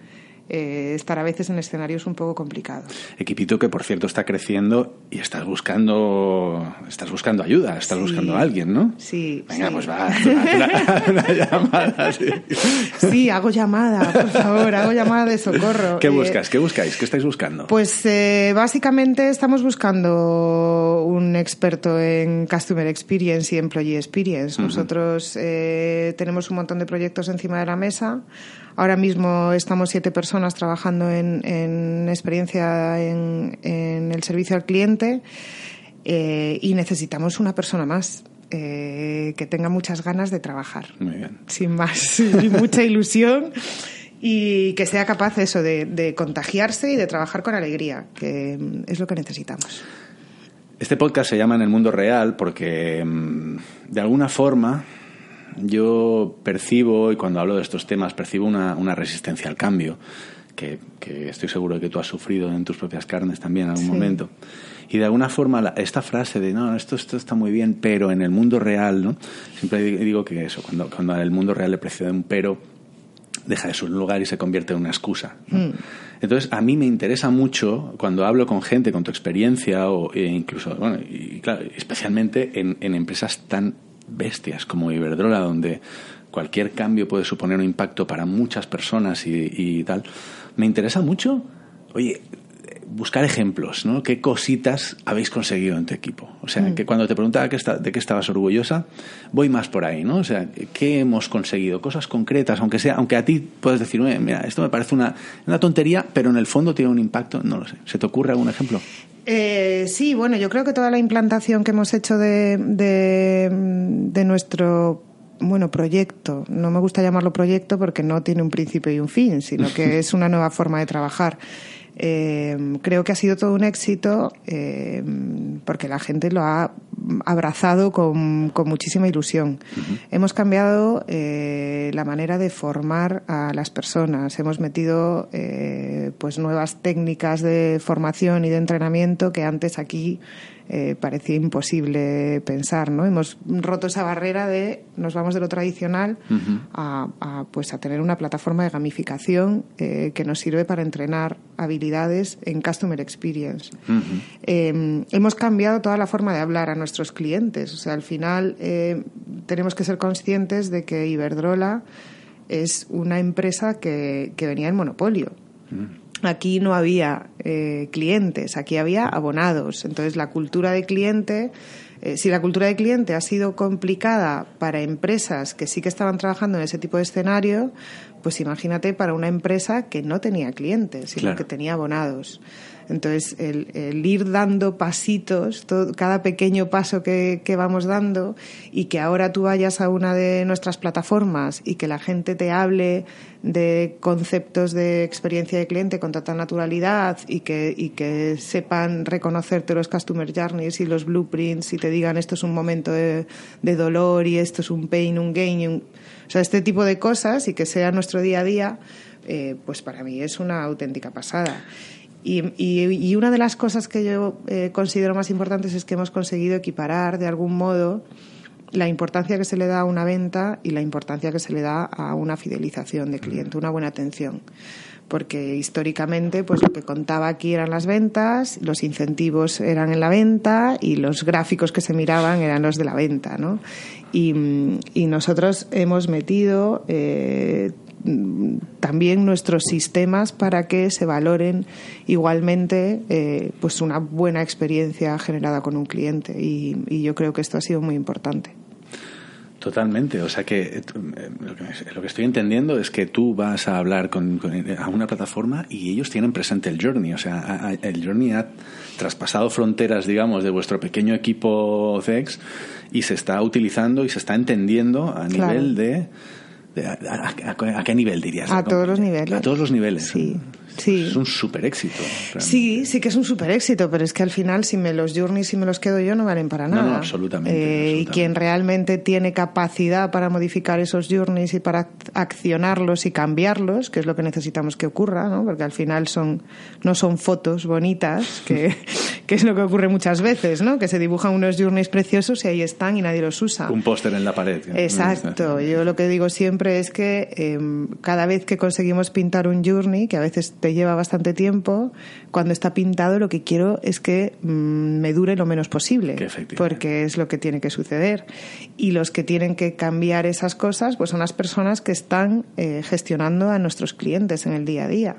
eh, 0.49 0.93
estar 0.95 1.19
a 1.19 1.23
veces 1.23 1.49
en 1.49 1.59
escenarios 1.59 2.05
un 2.05 2.15
poco 2.15 2.33
complicados. 2.33 2.91
Equipito 3.17 3.59
que, 3.59 3.67
por 3.67 3.83
cierto, 3.83 4.07
está 4.07 4.23
creciendo 4.23 4.97
y 5.11 5.19
estás 5.19 5.43
buscando, 5.43 6.73
estás 6.87 7.11
buscando 7.11 7.43
ayuda, 7.43 7.77
estás 7.77 7.99
buscando 7.99 8.35
a 8.37 8.41
alguien, 8.41 8.73
¿no? 8.73 8.93
Sí. 8.97 9.43
Venga, 9.49 9.71
pues 9.71 9.89
va, 9.89 10.09
una, 11.07 11.27
llamada. 11.33 12.11
Sí. 12.99 13.29
hago 13.29 13.49
llamada, 13.49 14.13
por 14.13 14.29
favor, 14.29 14.75
hago 14.75 14.93
llamada 14.93 15.25
de 15.25 15.37
socorro. 15.37 15.99
¿Qué 15.99 16.07
eh, 16.07 16.11
buscas? 16.11 16.49
¿Qué 16.49 16.59
buscáis? 16.59 16.95
¿Qué 16.95 17.03
estáis 17.03 17.25
buscando? 17.25 17.67
Pues 17.67 18.05
eh, 18.05 18.53
básicamente 18.55 19.29
estamos 19.29 19.63
buscando 19.63 21.03
un 21.05 21.35
experto 21.35 21.99
en 21.99 22.47
Customer 22.47 22.87
Experience 22.87 23.53
y 23.53 23.57
Employee 23.57 23.97
Experience. 23.97 24.61
Nosotros 24.61 25.33
tenemos 25.33 26.49
un 26.49 26.55
montón 26.55 26.79
de 26.79 26.85
proyectos 26.85 27.27
encima 27.27 27.59
de 27.59 27.65
la 27.65 27.75
mesa. 27.75 28.21
Ahora 28.77 28.95
mismo 28.95 29.53
estamos 29.53 29.89
siete 29.89 30.11
personas 30.11 30.53
trabajando 30.53 31.09
en, 31.09 32.07
experiencia 32.07 33.01
en, 33.01 33.57
el 33.63 34.21
servicio 34.21 34.55
al 34.55 34.65
cliente 34.65 35.23
eh, 36.05 36.59
y 36.61 36.75
necesitamos 36.75 37.39
una 37.39 37.55
persona 37.55 37.85
más. 37.85 38.23
Eh, 38.49 39.33
que 39.35 39.45
tenga 39.45 39.67
muchas 39.67 40.05
ganas 40.05 40.31
de 40.31 40.39
trabajar. 40.39 40.85
Muy 40.99 41.17
bien. 41.17 41.39
Sin 41.47 41.75
más, 41.75 42.17
y 42.19 42.47
mucha 42.47 42.81
ilusión 42.81 43.51
y 44.21 44.71
que 44.73 44.85
sea 44.85 45.05
capaz 45.05 45.37
eso 45.39 45.61
de, 45.61 45.83
de 45.83 46.15
contagiarse 46.15 46.93
y 46.93 46.95
de 46.95 47.07
trabajar 47.07 47.43
con 47.43 47.55
alegría, 47.55 48.05
que 48.13 48.57
es 48.87 48.99
lo 48.99 49.07
que 49.07 49.15
necesitamos. 49.15 49.83
Este 50.79 50.95
podcast 50.95 51.31
se 51.31 51.37
llama 51.37 51.55
En 51.55 51.61
el 51.61 51.69
mundo 51.69 51.91
real 51.91 52.37
porque 52.37 53.03
mm, 53.03 53.57
de 53.89 53.99
alguna 53.99 54.29
forma 54.29 54.85
yo 55.61 56.37
percibo, 56.43 57.11
y 57.11 57.15
cuando 57.15 57.39
hablo 57.39 57.55
de 57.55 57.61
estos 57.61 57.87
temas, 57.87 58.13
percibo 58.13 58.45
una, 58.45 58.75
una 58.75 58.95
resistencia 58.95 59.49
al 59.49 59.55
cambio, 59.55 59.97
que, 60.55 60.79
que, 60.99 61.29
estoy 61.29 61.49
seguro 61.49 61.75
de 61.75 61.81
que 61.81 61.89
tú 61.89 61.99
has 61.99 62.07
sufrido 62.07 62.51
en 62.51 62.65
tus 62.65 62.77
propias 62.77 63.05
carnes 63.05 63.39
también 63.39 63.67
en 63.67 63.71
algún 63.71 63.85
sí. 63.85 63.91
momento. 63.91 64.29
Y 64.89 64.97
de 64.97 65.05
alguna 65.05 65.29
forma 65.29 65.61
la, 65.61 65.69
esta 65.77 66.01
frase 66.01 66.39
de, 66.39 66.53
no, 66.53 66.75
esto, 66.75 66.95
esto 66.95 67.17
está 67.17 67.35
muy 67.35 67.51
bien, 67.51 67.75
pero 67.79 68.11
en 68.11 68.21
el 68.21 68.29
mundo 68.29 68.59
real, 68.59 69.03
¿no? 69.03 69.17
Siempre 69.57 69.81
digo 69.83 70.23
que 70.23 70.45
eso, 70.45 70.61
cuando, 70.63 70.89
cuando 70.89 71.13
en 71.15 71.21
el 71.21 71.31
mundo 71.31 71.53
real 71.53 71.71
le 71.71 71.77
precede 71.77 72.09
un 72.09 72.23
pero, 72.23 72.57
deja 73.45 73.67
de 73.67 73.73
ser 73.73 73.89
un 73.89 73.97
lugar 73.97 74.21
y 74.21 74.25
se 74.25 74.37
convierte 74.37 74.73
en 74.73 74.79
una 74.79 74.89
excusa. 74.89 75.37
¿no? 75.47 75.59
Mm. 75.59 75.73
Entonces, 76.21 76.51
a 76.51 76.61
mí 76.61 76.77
me 76.77 76.85
interesa 76.85 77.29
mucho 77.29 77.93
cuando 77.97 78.25
hablo 78.25 78.45
con 78.45 78.61
gente, 78.61 78.91
con 78.91 79.03
tu 79.03 79.11
experiencia, 79.11 79.89
o 79.89 80.11
e 80.13 80.23
incluso, 80.23 80.75
bueno, 80.75 80.97
y 80.97 81.41
claro, 81.41 81.65
especialmente 81.75 82.59
en, 82.59 82.77
en 82.81 82.95
empresas 82.95 83.47
tan 83.47 83.75
bestias 84.07 84.65
como 84.65 84.91
Iberdrola, 84.91 85.39
donde 85.39 85.81
cualquier 86.31 86.71
cambio 86.71 87.07
puede 87.07 87.25
suponer 87.25 87.57
un 87.57 87.65
impacto 87.65 88.07
para 88.07 88.25
muchas 88.25 88.67
personas 88.67 89.25
y, 89.27 89.51
y 89.51 89.83
tal. 89.83 90.03
Me 90.55 90.65
interesa 90.65 91.01
mucho, 91.01 91.43
oye, 91.93 92.21
buscar 92.89 93.23
ejemplos, 93.23 93.85
¿no? 93.85 94.01
¿Qué 94.03 94.21
cositas 94.21 94.97
habéis 95.05 95.29
conseguido 95.29 95.77
en 95.77 95.85
tu 95.85 95.93
equipo? 95.93 96.29
O 96.41 96.47
sea, 96.47 96.63
mm. 96.63 96.75
que 96.75 96.85
cuando 96.85 97.07
te 97.07 97.15
preguntaba 97.15 97.49
que 97.49 97.55
está, 97.55 97.77
de 97.77 97.91
qué 97.91 97.99
estabas 97.99 98.29
orgullosa, 98.29 98.85
voy 99.31 99.49
más 99.49 99.67
por 99.67 99.85
ahí, 99.85 100.03
¿no? 100.03 100.17
O 100.17 100.23
sea, 100.23 100.47
¿qué 100.73 100.99
hemos 100.99 101.29
conseguido? 101.29 101.81
Cosas 101.81 102.07
concretas, 102.07 102.59
aunque 102.59 102.79
sea, 102.79 102.95
aunque 102.95 103.15
a 103.15 103.25
ti 103.25 103.39
puedes 103.39 103.79
decir, 103.79 104.01
mira, 104.01 104.41
esto 104.41 104.61
me 104.61 104.69
parece 104.69 104.95
una, 104.95 105.15
una 105.45 105.59
tontería, 105.59 106.05
pero 106.13 106.29
en 106.29 106.37
el 106.37 106.45
fondo 106.45 106.73
tiene 106.73 106.91
un 106.91 106.99
impacto, 106.99 107.41
no 107.43 107.57
lo 107.57 107.67
sé. 107.67 107.75
¿Se 107.85 107.97
te 107.97 108.05
ocurre 108.05 108.31
algún 108.31 108.49
ejemplo? 108.49 108.79
Eh, 109.25 109.85
sí, 109.89 110.13
bueno, 110.13 110.37
yo 110.37 110.49
creo 110.49 110.63
que 110.63 110.71
toda 110.71 110.89
la 110.89 110.97
implantación 110.97 111.63
que 111.65 111.71
hemos 111.71 111.93
hecho 111.93 112.17
de, 112.17 112.57
de, 112.57 113.49
de 113.51 114.25
nuestro 114.25 115.03
bueno, 115.39 115.69
proyecto. 115.69 116.45
No 116.49 116.71
me 116.71 116.79
gusta 116.79 117.01
llamarlo 117.01 117.33
proyecto 117.33 117.77
porque 117.77 118.03
no 118.03 118.23
tiene 118.23 118.41
un 118.41 118.49
principio 118.49 118.91
y 118.91 118.99
un 118.99 119.09
fin, 119.09 119.41
sino 119.41 119.71
que 119.73 119.99
es 119.99 120.13
una 120.13 120.29
nueva 120.29 120.49
forma 120.49 120.79
de 120.79 120.85
trabajar. 120.85 121.37
Eh, 121.99 122.77
creo 122.83 123.03
que 123.03 123.11
ha 123.11 123.15
sido 123.15 123.37
todo 123.37 123.53
un 123.55 123.63
éxito 123.63 124.31
eh, 124.45 125.03
porque 125.65 125.87
la 125.87 125.97
gente 125.97 126.29
lo 126.29 126.41
ha 126.43 126.71
abrazado 127.25 127.91
con, 127.91 128.49
con 128.49 128.69
muchísima 128.69 129.07
ilusión. 129.07 129.59
Uh 129.75 129.79
-huh. 129.79 129.99
Hemos 130.11 130.33
cambiado 130.33 131.03
eh, 131.07 131.89
la 131.93 132.05
manera 132.05 132.37
de 132.37 132.51
formar 132.51 133.23
a 133.27 133.51
las 133.53 133.71
personas. 133.71 134.37
Hemos 134.37 134.59
metido 134.59 135.29
pues 136.17 136.37
nuevas 136.37 136.81
técnicas 136.81 137.41
de 137.41 137.79
formación 137.83 138.45
y 138.45 138.49
de 138.49 138.57
entrenamiento 138.57 139.31
que 139.31 139.43
antes 139.43 139.79
aquí 139.79 140.19
eh, 140.69 140.95
parecía 140.99 141.35
imposible 141.35 142.41
pensar, 142.41 142.91
¿no? 142.91 143.05
Hemos 143.05 143.37
roto 143.45 143.87
esa 143.87 144.03
barrera 144.03 144.47
de 144.47 144.83
nos 144.97 145.13
vamos 145.13 145.33
de 145.33 145.39
lo 145.39 145.47
tradicional 145.47 146.17
uh 146.29 146.33
-huh. 146.33 146.59
a, 146.73 147.07
a, 147.21 147.45
pues 147.51 147.73
a 147.73 147.79
tener 147.79 148.01
una 148.01 148.17
plataforma 148.17 148.63
de 148.63 148.69
gamificación 148.69 149.63
eh, 149.77 150.11
que 150.13 150.25
nos 150.25 150.39
sirve 150.39 150.65
para 150.65 150.81
entrenar 150.81 151.37
habilidades 151.57 152.37
en 152.43 152.61
customer 152.61 152.99
experience. 152.99 153.71
Uh 153.87 153.91
-huh. 153.91 154.21
eh, 154.43 155.05
hemos 155.11 155.35
cambiado 155.35 155.81
toda 155.81 155.97
la 155.97 156.07
forma 156.07 156.33
de 156.33 156.39
hablar 156.39 156.69
a 156.69 156.75
nuestros 156.75 157.11
clientes, 157.11 157.73
o 157.73 157.77
sea, 157.77 157.93
al 157.93 158.01
final 158.01 158.55
eh, 158.59 159.03
tenemos 159.45 159.73
que 159.73 159.83
ser 159.83 159.97
conscientes 159.97 160.69
de 160.69 160.83
que 160.83 161.07
Iberdrola 161.07 161.83
es 162.49 162.87
una 162.89 163.19
empresa 163.19 163.79
que, 163.79 164.33
que 164.35 164.47
venía 164.47 164.67
en 164.67 164.75
monopolio. 164.75 165.31
Uh 165.71 165.75
-huh 165.75 166.06
Aquí 166.23 166.59
no 166.59 166.73
había 166.73 167.27
eh, 167.39 167.89
clientes, 167.91 168.57
aquí 168.57 168.77
había 168.77 169.05
abonados. 169.05 169.85
Entonces, 169.85 170.15
la 170.15 170.29
cultura 170.29 170.71
de 170.71 170.83
cliente, 170.83 171.51
eh, 172.01 172.17
si 172.17 172.29
la 172.29 172.41
cultura 172.41 172.67
de 172.67 172.75
cliente 172.75 173.13
ha 173.13 173.21
sido 173.21 173.55
complicada 173.55 174.47
para 174.57 174.81
empresas 174.81 175.53
que 175.53 175.67
sí 175.67 175.81
que 175.81 175.89
estaban 175.89 176.17
trabajando 176.17 176.57
en 176.57 176.63
ese 176.63 176.77
tipo 176.77 176.97
de 176.97 177.03
escenario, 177.03 177.71
pues 178.23 178.39
imagínate 178.39 178.93
para 178.93 179.13
una 179.13 179.27
empresa 179.27 179.89
que 179.89 180.01
no 180.01 180.19
tenía 180.19 180.51
clientes, 180.51 181.11
sino 181.11 181.21
claro. 181.21 181.37
que 181.37 181.43
tenía 181.43 181.73
abonados. 181.73 182.41
Entonces, 182.89 183.35
el, 183.39 183.67
el 183.73 184.05
ir 184.05 184.31
dando 184.31 184.77
pasitos, 184.77 185.65
todo, 185.65 185.93
cada 185.93 186.23
pequeño 186.23 186.69
paso 186.69 187.03
que, 187.03 187.41
que, 187.43 187.55
vamos 187.55 187.85
dando, 187.85 188.35
y 188.71 188.85
que 188.85 188.99
ahora 188.99 189.31
tú 189.33 189.43
vayas 189.43 189.81
a 189.81 189.89
una 189.89 190.13
de 190.13 190.45
nuestras 190.45 190.77
plataformas 190.77 191.61
y 191.65 191.75
que 191.75 191.87
la 191.87 191.99
gente 191.99 192.35
te 192.35 192.51
hable 192.51 193.05
de 193.43 193.97
conceptos 193.99 194.71
de 194.71 195.03
experiencia 195.03 195.59
de 195.59 195.67
cliente 195.67 195.99
con 195.99 196.11
total 196.11 196.37
naturalidad 196.37 197.19
y 197.27 197.41
que, 197.41 197.73
y 197.75 197.89
que 197.89 198.37
sepan 198.37 199.05
reconocerte 199.05 199.73
los 199.73 199.87
customer 199.87 200.31
journeys 200.33 200.79
y 200.79 200.85
los 200.85 201.05
blueprints 201.05 201.73
y 201.73 201.77
te 201.77 201.89
digan 201.89 202.17
esto 202.17 202.35
es 202.35 202.43
un 202.43 202.53
momento 202.53 202.91
de, 202.91 203.27
de 203.61 203.75
dolor 203.75 204.27
y 204.27 204.39
esto 204.39 204.61
es 204.61 204.71
un 204.71 204.87
pain, 204.87 205.19
un 205.19 205.33
gain, 205.33 205.69
un, 205.69 205.83
o 206.27 206.29
sea, 206.29 206.41
este 206.41 206.61
tipo 206.61 206.83
de 206.83 206.99
cosas 206.99 207.47
y 207.47 207.53
que 207.53 207.65
sea 207.65 207.91
nuestro 207.91 208.21
día 208.21 208.41
a 208.41 208.43
día, 208.43 208.79
eh, 209.27 209.55
pues 209.65 209.81
para 209.81 210.03
mí 210.03 210.21
es 210.21 210.39
una 210.39 210.63
auténtica 210.63 211.11
pasada. 211.11 211.63
Y, 212.27 212.43
y, 212.57 212.81
y, 212.81 213.15
una 213.15 213.31
de 213.31 213.37
las 213.37 213.55
cosas 213.55 213.87
que 213.87 214.03
yo 214.03 214.37
eh, 214.47 214.71
considero 214.73 215.15
más 215.15 215.29
importantes 215.29 215.73
es 215.73 215.85
que 215.85 215.93
hemos 215.93 216.11
conseguido 216.11 216.57
equiparar 216.57 217.19
de 217.19 217.25
algún 217.25 217.55
modo 217.55 218.03
la 218.73 218.89
importancia 218.89 219.37
que 219.37 219.45
se 219.45 219.55
le 219.55 219.65
da 219.65 219.79
a 219.79 219.85
una 219.85 220.03
venta 220.03 220.59
y 220.61 220.71
la 220.71 220.81
importancia 220.81 221.31
que 221.31 221.39
se 221.39 221.53
le 221.53 221.61
da 221.61 221.85
a 221.85 222.15
una 222.15 222.35
fidelización 222.35 223.11
de 223.11 223.19
cliente, 223.21 223.57
una 223.57 223.69
buena 223.69 223.87
atención. 223.87 224.41
Porque 225.07 225.55
históricamente, 225.55 226.43
pues 226.43 226.61
lo 226.61 226.73
que 226.73 226.81
contaba 226.81 227.29
aquí 227.29 227.53
eran 227.53 227.69
las 227.69 227.85
ventas, 227.85 228.59
los 228.61 228.83
incentivos 228.83 229.61
eran 229.61 229.93
en 229.93 230.01
la 230.01 230.09
venta 230.09 230.77
y 230.81 230.97
los 230.97 231.23
gráficos 231.23 231.71
que 231.71 231.79
se 231.79 231.93
miraban 231.93 232.41
eran 232.41 232.61
los 232.61 232.75
de 232.75 232.83
la 232.83 232.93
venta, 232.93 233.37
¿no? 233.37 233.59
Y, 234.11 234.33
y 234.93 235.05
nosotros 235.05 235.67
hemos 235.71 236.09
metido 236.09 236.83
eh, 236.89 237.71
también 238.79 239.25
nuestros 239.25 239.63
sistemas 239.63 240.31
para 240.31 240.67
que 240.67 240.89
se 240.91 241.05
valoren 241.05 241.65
igualmente 242.05 243.01
eh, 243.09 243.51
pues 243.59 243.81
una 243.81 243.99
buena 243.99 244.41
experiencia 244.41 245.17
generada 245.19 245.61
con 245.61 245.75
un 245.75 245.85
cliente 245.85 246.39
y, 246.41 246.77
y, 246.87 247.01
yo 247.01 247.15
creo 247.15 247.33
que 247.33 247.41
esto 247.41 247.57
ha 247.57 247.61
sido 247.61 247.81
muy 247.81 247.95
importante. 247.95 248.51
Totalmente, 249.59 250.21
o 250.21 250.29
sea 250.29 250.43
que 250.43 250.61
eh, 250.61 250.81
lo 251.39 251.55
que, 251.55 251.63
lo 251.95 252.01
que 252.01 252.07
estoy 252.07 252.25
entendiendo 252.25 252.79
es 252.79 252.91
que 252.91 253.07
tú 253.07 253.33
vas 253.33 253.67
a 253.67 253.77
hablar 253.79 254.11
con, 254.11 254.37
con, 254.37 254.53
a 254.79 254.87
una 254.87 255.07
plataforma 255.07 255.65
y 255.67 255.89
ellos 255.89 256.11
tienen 256.11 256.31
presente 256.31 256.69
el 256.69 256.81
Journey, 256.81 257.13
o 257.13 257.17
sea, 257.17 257.39
a, 257.39 257.67
a, 257.69 257.73
el 257.73 258.05
Journey 258.05 258.33
ha 258.33 258.49
traspasado 258.97 259.49
fronteras, 259.49 260.05
digamos, 260.05 260.43
de 260.43 260.51
vuestro 260.51 260.79
pequeño 260.79 261.15
equipo 261.15 261.99
CEX 262.03 262.39
y 262.91 263.01
se 263.01 263.15
está 263.15 263.41
utilizando 263.41 264.05
y 264.05 264.09
se 264.09 264.19
está 264.19 264.35
entendiendo 264.35 265.09
a 265.09 265.27
claro. 265.27 265.53
nivel 265.53 265.75
de 265.75 266.07
a, 266.75 267.49
a, 267.49 267.79
a, 267.79 267.83
qué 267.83 267.95
nivel 267.95 268.21
dirías? 268.21 268.51
A 268.51 268.63
todos 268.63 268.87
los 268.87 268.99
niveles. 268.99 269.33
A 269.33 269.41
todos 269.41 269.59
los 269.59 269.71
niveles. 269.71 270.07
Sí. 270.07 270.37
Sí. 270.77 271.07
Es 271.07 271.15
un 271.15 271.25
super 271.25 271.65
éxito. 271.65 271.95
Realmente. 271.99 272.45
Sí, 272.45 272.85
sí 272.85 272.99
que 272.99 273.09
es 273.09 273.15
un 273.15 273.23
super 273.23 273.51
éxito, 273.51 273.89
pero 273.89 274.03
es 274.03 274.13
que 274.13 274.23
al 274.23 274.29
final 274.29 274.63
si 274.63 274.77
me 274.77 274.93
los 274.93 275.17
journeys 275.17 275.47
si 275.47 275.57
me 275.57 275.65
los 275.65 275.79
quedo 275.79 275.99
yo 275.99 276.15
no 276.15 276.25
valen 276.25 276.49
para 276.49 276.67
nada. 276.67 276.83
No, 276.83 276.89
no 276.91 276.95
absolutamente, 276.95 277.57
eh, 277.57 277.63
absolutamente, 277.63 278.01
Y 278.01 278.05
quien 278.13 278.35
realmente 278.35 278.97
tiene 278.97 279.33
capacidad 279.33 280.11
para 280.11 280.29
modificar 280.29 280.79
esos 280.79 281.07
journeys 281.09 281.53
y 281.53 281.59
para 281.59 281.89
accionarlos 282.13 283.05
y 283.05 283.11
cambiarlos, 283.11 283.89
que 283.89 283.99
es 283.99 284.05
lo 284.05 284.15
que 284.15 284.23
necesitamos 284.23 284.77
que 284.77 284.85
ocurra, 284.85 285.29
¿no? 285.29 285.43
Porque 285.43 285.63
al 285.63 285.71
final 285.71 286.07
son 286.07 286.43
no 286.83 286.95
son 286.95 287.17
fotos 287.17 287.65
bonitas, 287.65 288.41
que, 288.45 288.75
que 289.27 289.35
es 289.35 289.43
lo 289.43 289.55
que 289.55 289.61
ocurre 289.61 289.87
muchas 289.87 290.21
veces, 290.21 290.61
¿no? 290.61 290.79
Que 290.79 290.87
se 290.87 290.99
dibujan 290.99 291.33
unos 291.33 291.57
journeys 291.57 291.89
preciosos 291.89 292.45
y 292.45 292.47
ahí 292.47 292.61
están 292.61 292.97
y 292.97 293.01
nadie 293.01 293.21
los 293.21 293.41
usa. 293.41 293.69
Un 293.71 293.81
póster 293.81 294.13
en 294.13 294.23
la 294.23 294.33
pared. 294.33 294.61
Exacto. 294.75 295.59
Yo 295.67 295.83
lo 295.83 295.95
que 295.95 296.07
digo 296.07 296.29
siempre 296.29 296.79
es 296.79 296.91
que 296.91 297.29
eh, 297.35 297.59
cada 298.01 298.25
vez 298.25 298.45
que 298.45 298.57
conseguimos 298.57 299.09
pintar 299.09 299.47
un 299.47 299.63
journey, 299.63 300.07
que 300.07 300.17
a 300.17 300.21
veces 300.21 300.53
te 300.59 300.66
lleva 300.73 300.95
bastante 300.95 301.33
tiempo, 301.33 301.91
cuando 302.31 302.53
está 302.53 302.73
pintado 302.73 303.19
lo 303.19 303.29
que 303.29 303.43
quiero 303.43 303.79
es 303.83 303.99
que 303.99 304.35
mmm, 304.41 304.99
me 304.99 305.13
dure 305.13 305.35
lo 305.35 305.45
menos 305.45 305.69
posible, 305.69 306.15
porque 306.55 307.03
es 307.03 307.17
lo 307.17 307.27
que 307.27 307.37
tiene 307.37 307.61
que 307.61 307.69
suceder. 307.69 308.25
Y 308.77 308.91
los 308.91 309.11
que 309.11 309.23
tienen 309.23 309.55
que 309.55 309.75
cambiar 309.75 310.25
esas 310.25 310.55
cosas, 310.55 310.97
pues 310.97 311.09
son 311.09 311.19
las 311.19 311.33
personas 311.33 311.81
que 311.81 311.91
están 311.91 312.45
eh, 312.57 312.81
gestionando 312.83 313.49
a 313.49 313.59
nuestros 313.59 313.93
clientes 313.93 314.45
en 314.45 314.53
el 314.53 314.65
día 314.65 314.85
a 314.85 314.87
día. 314.87 315.15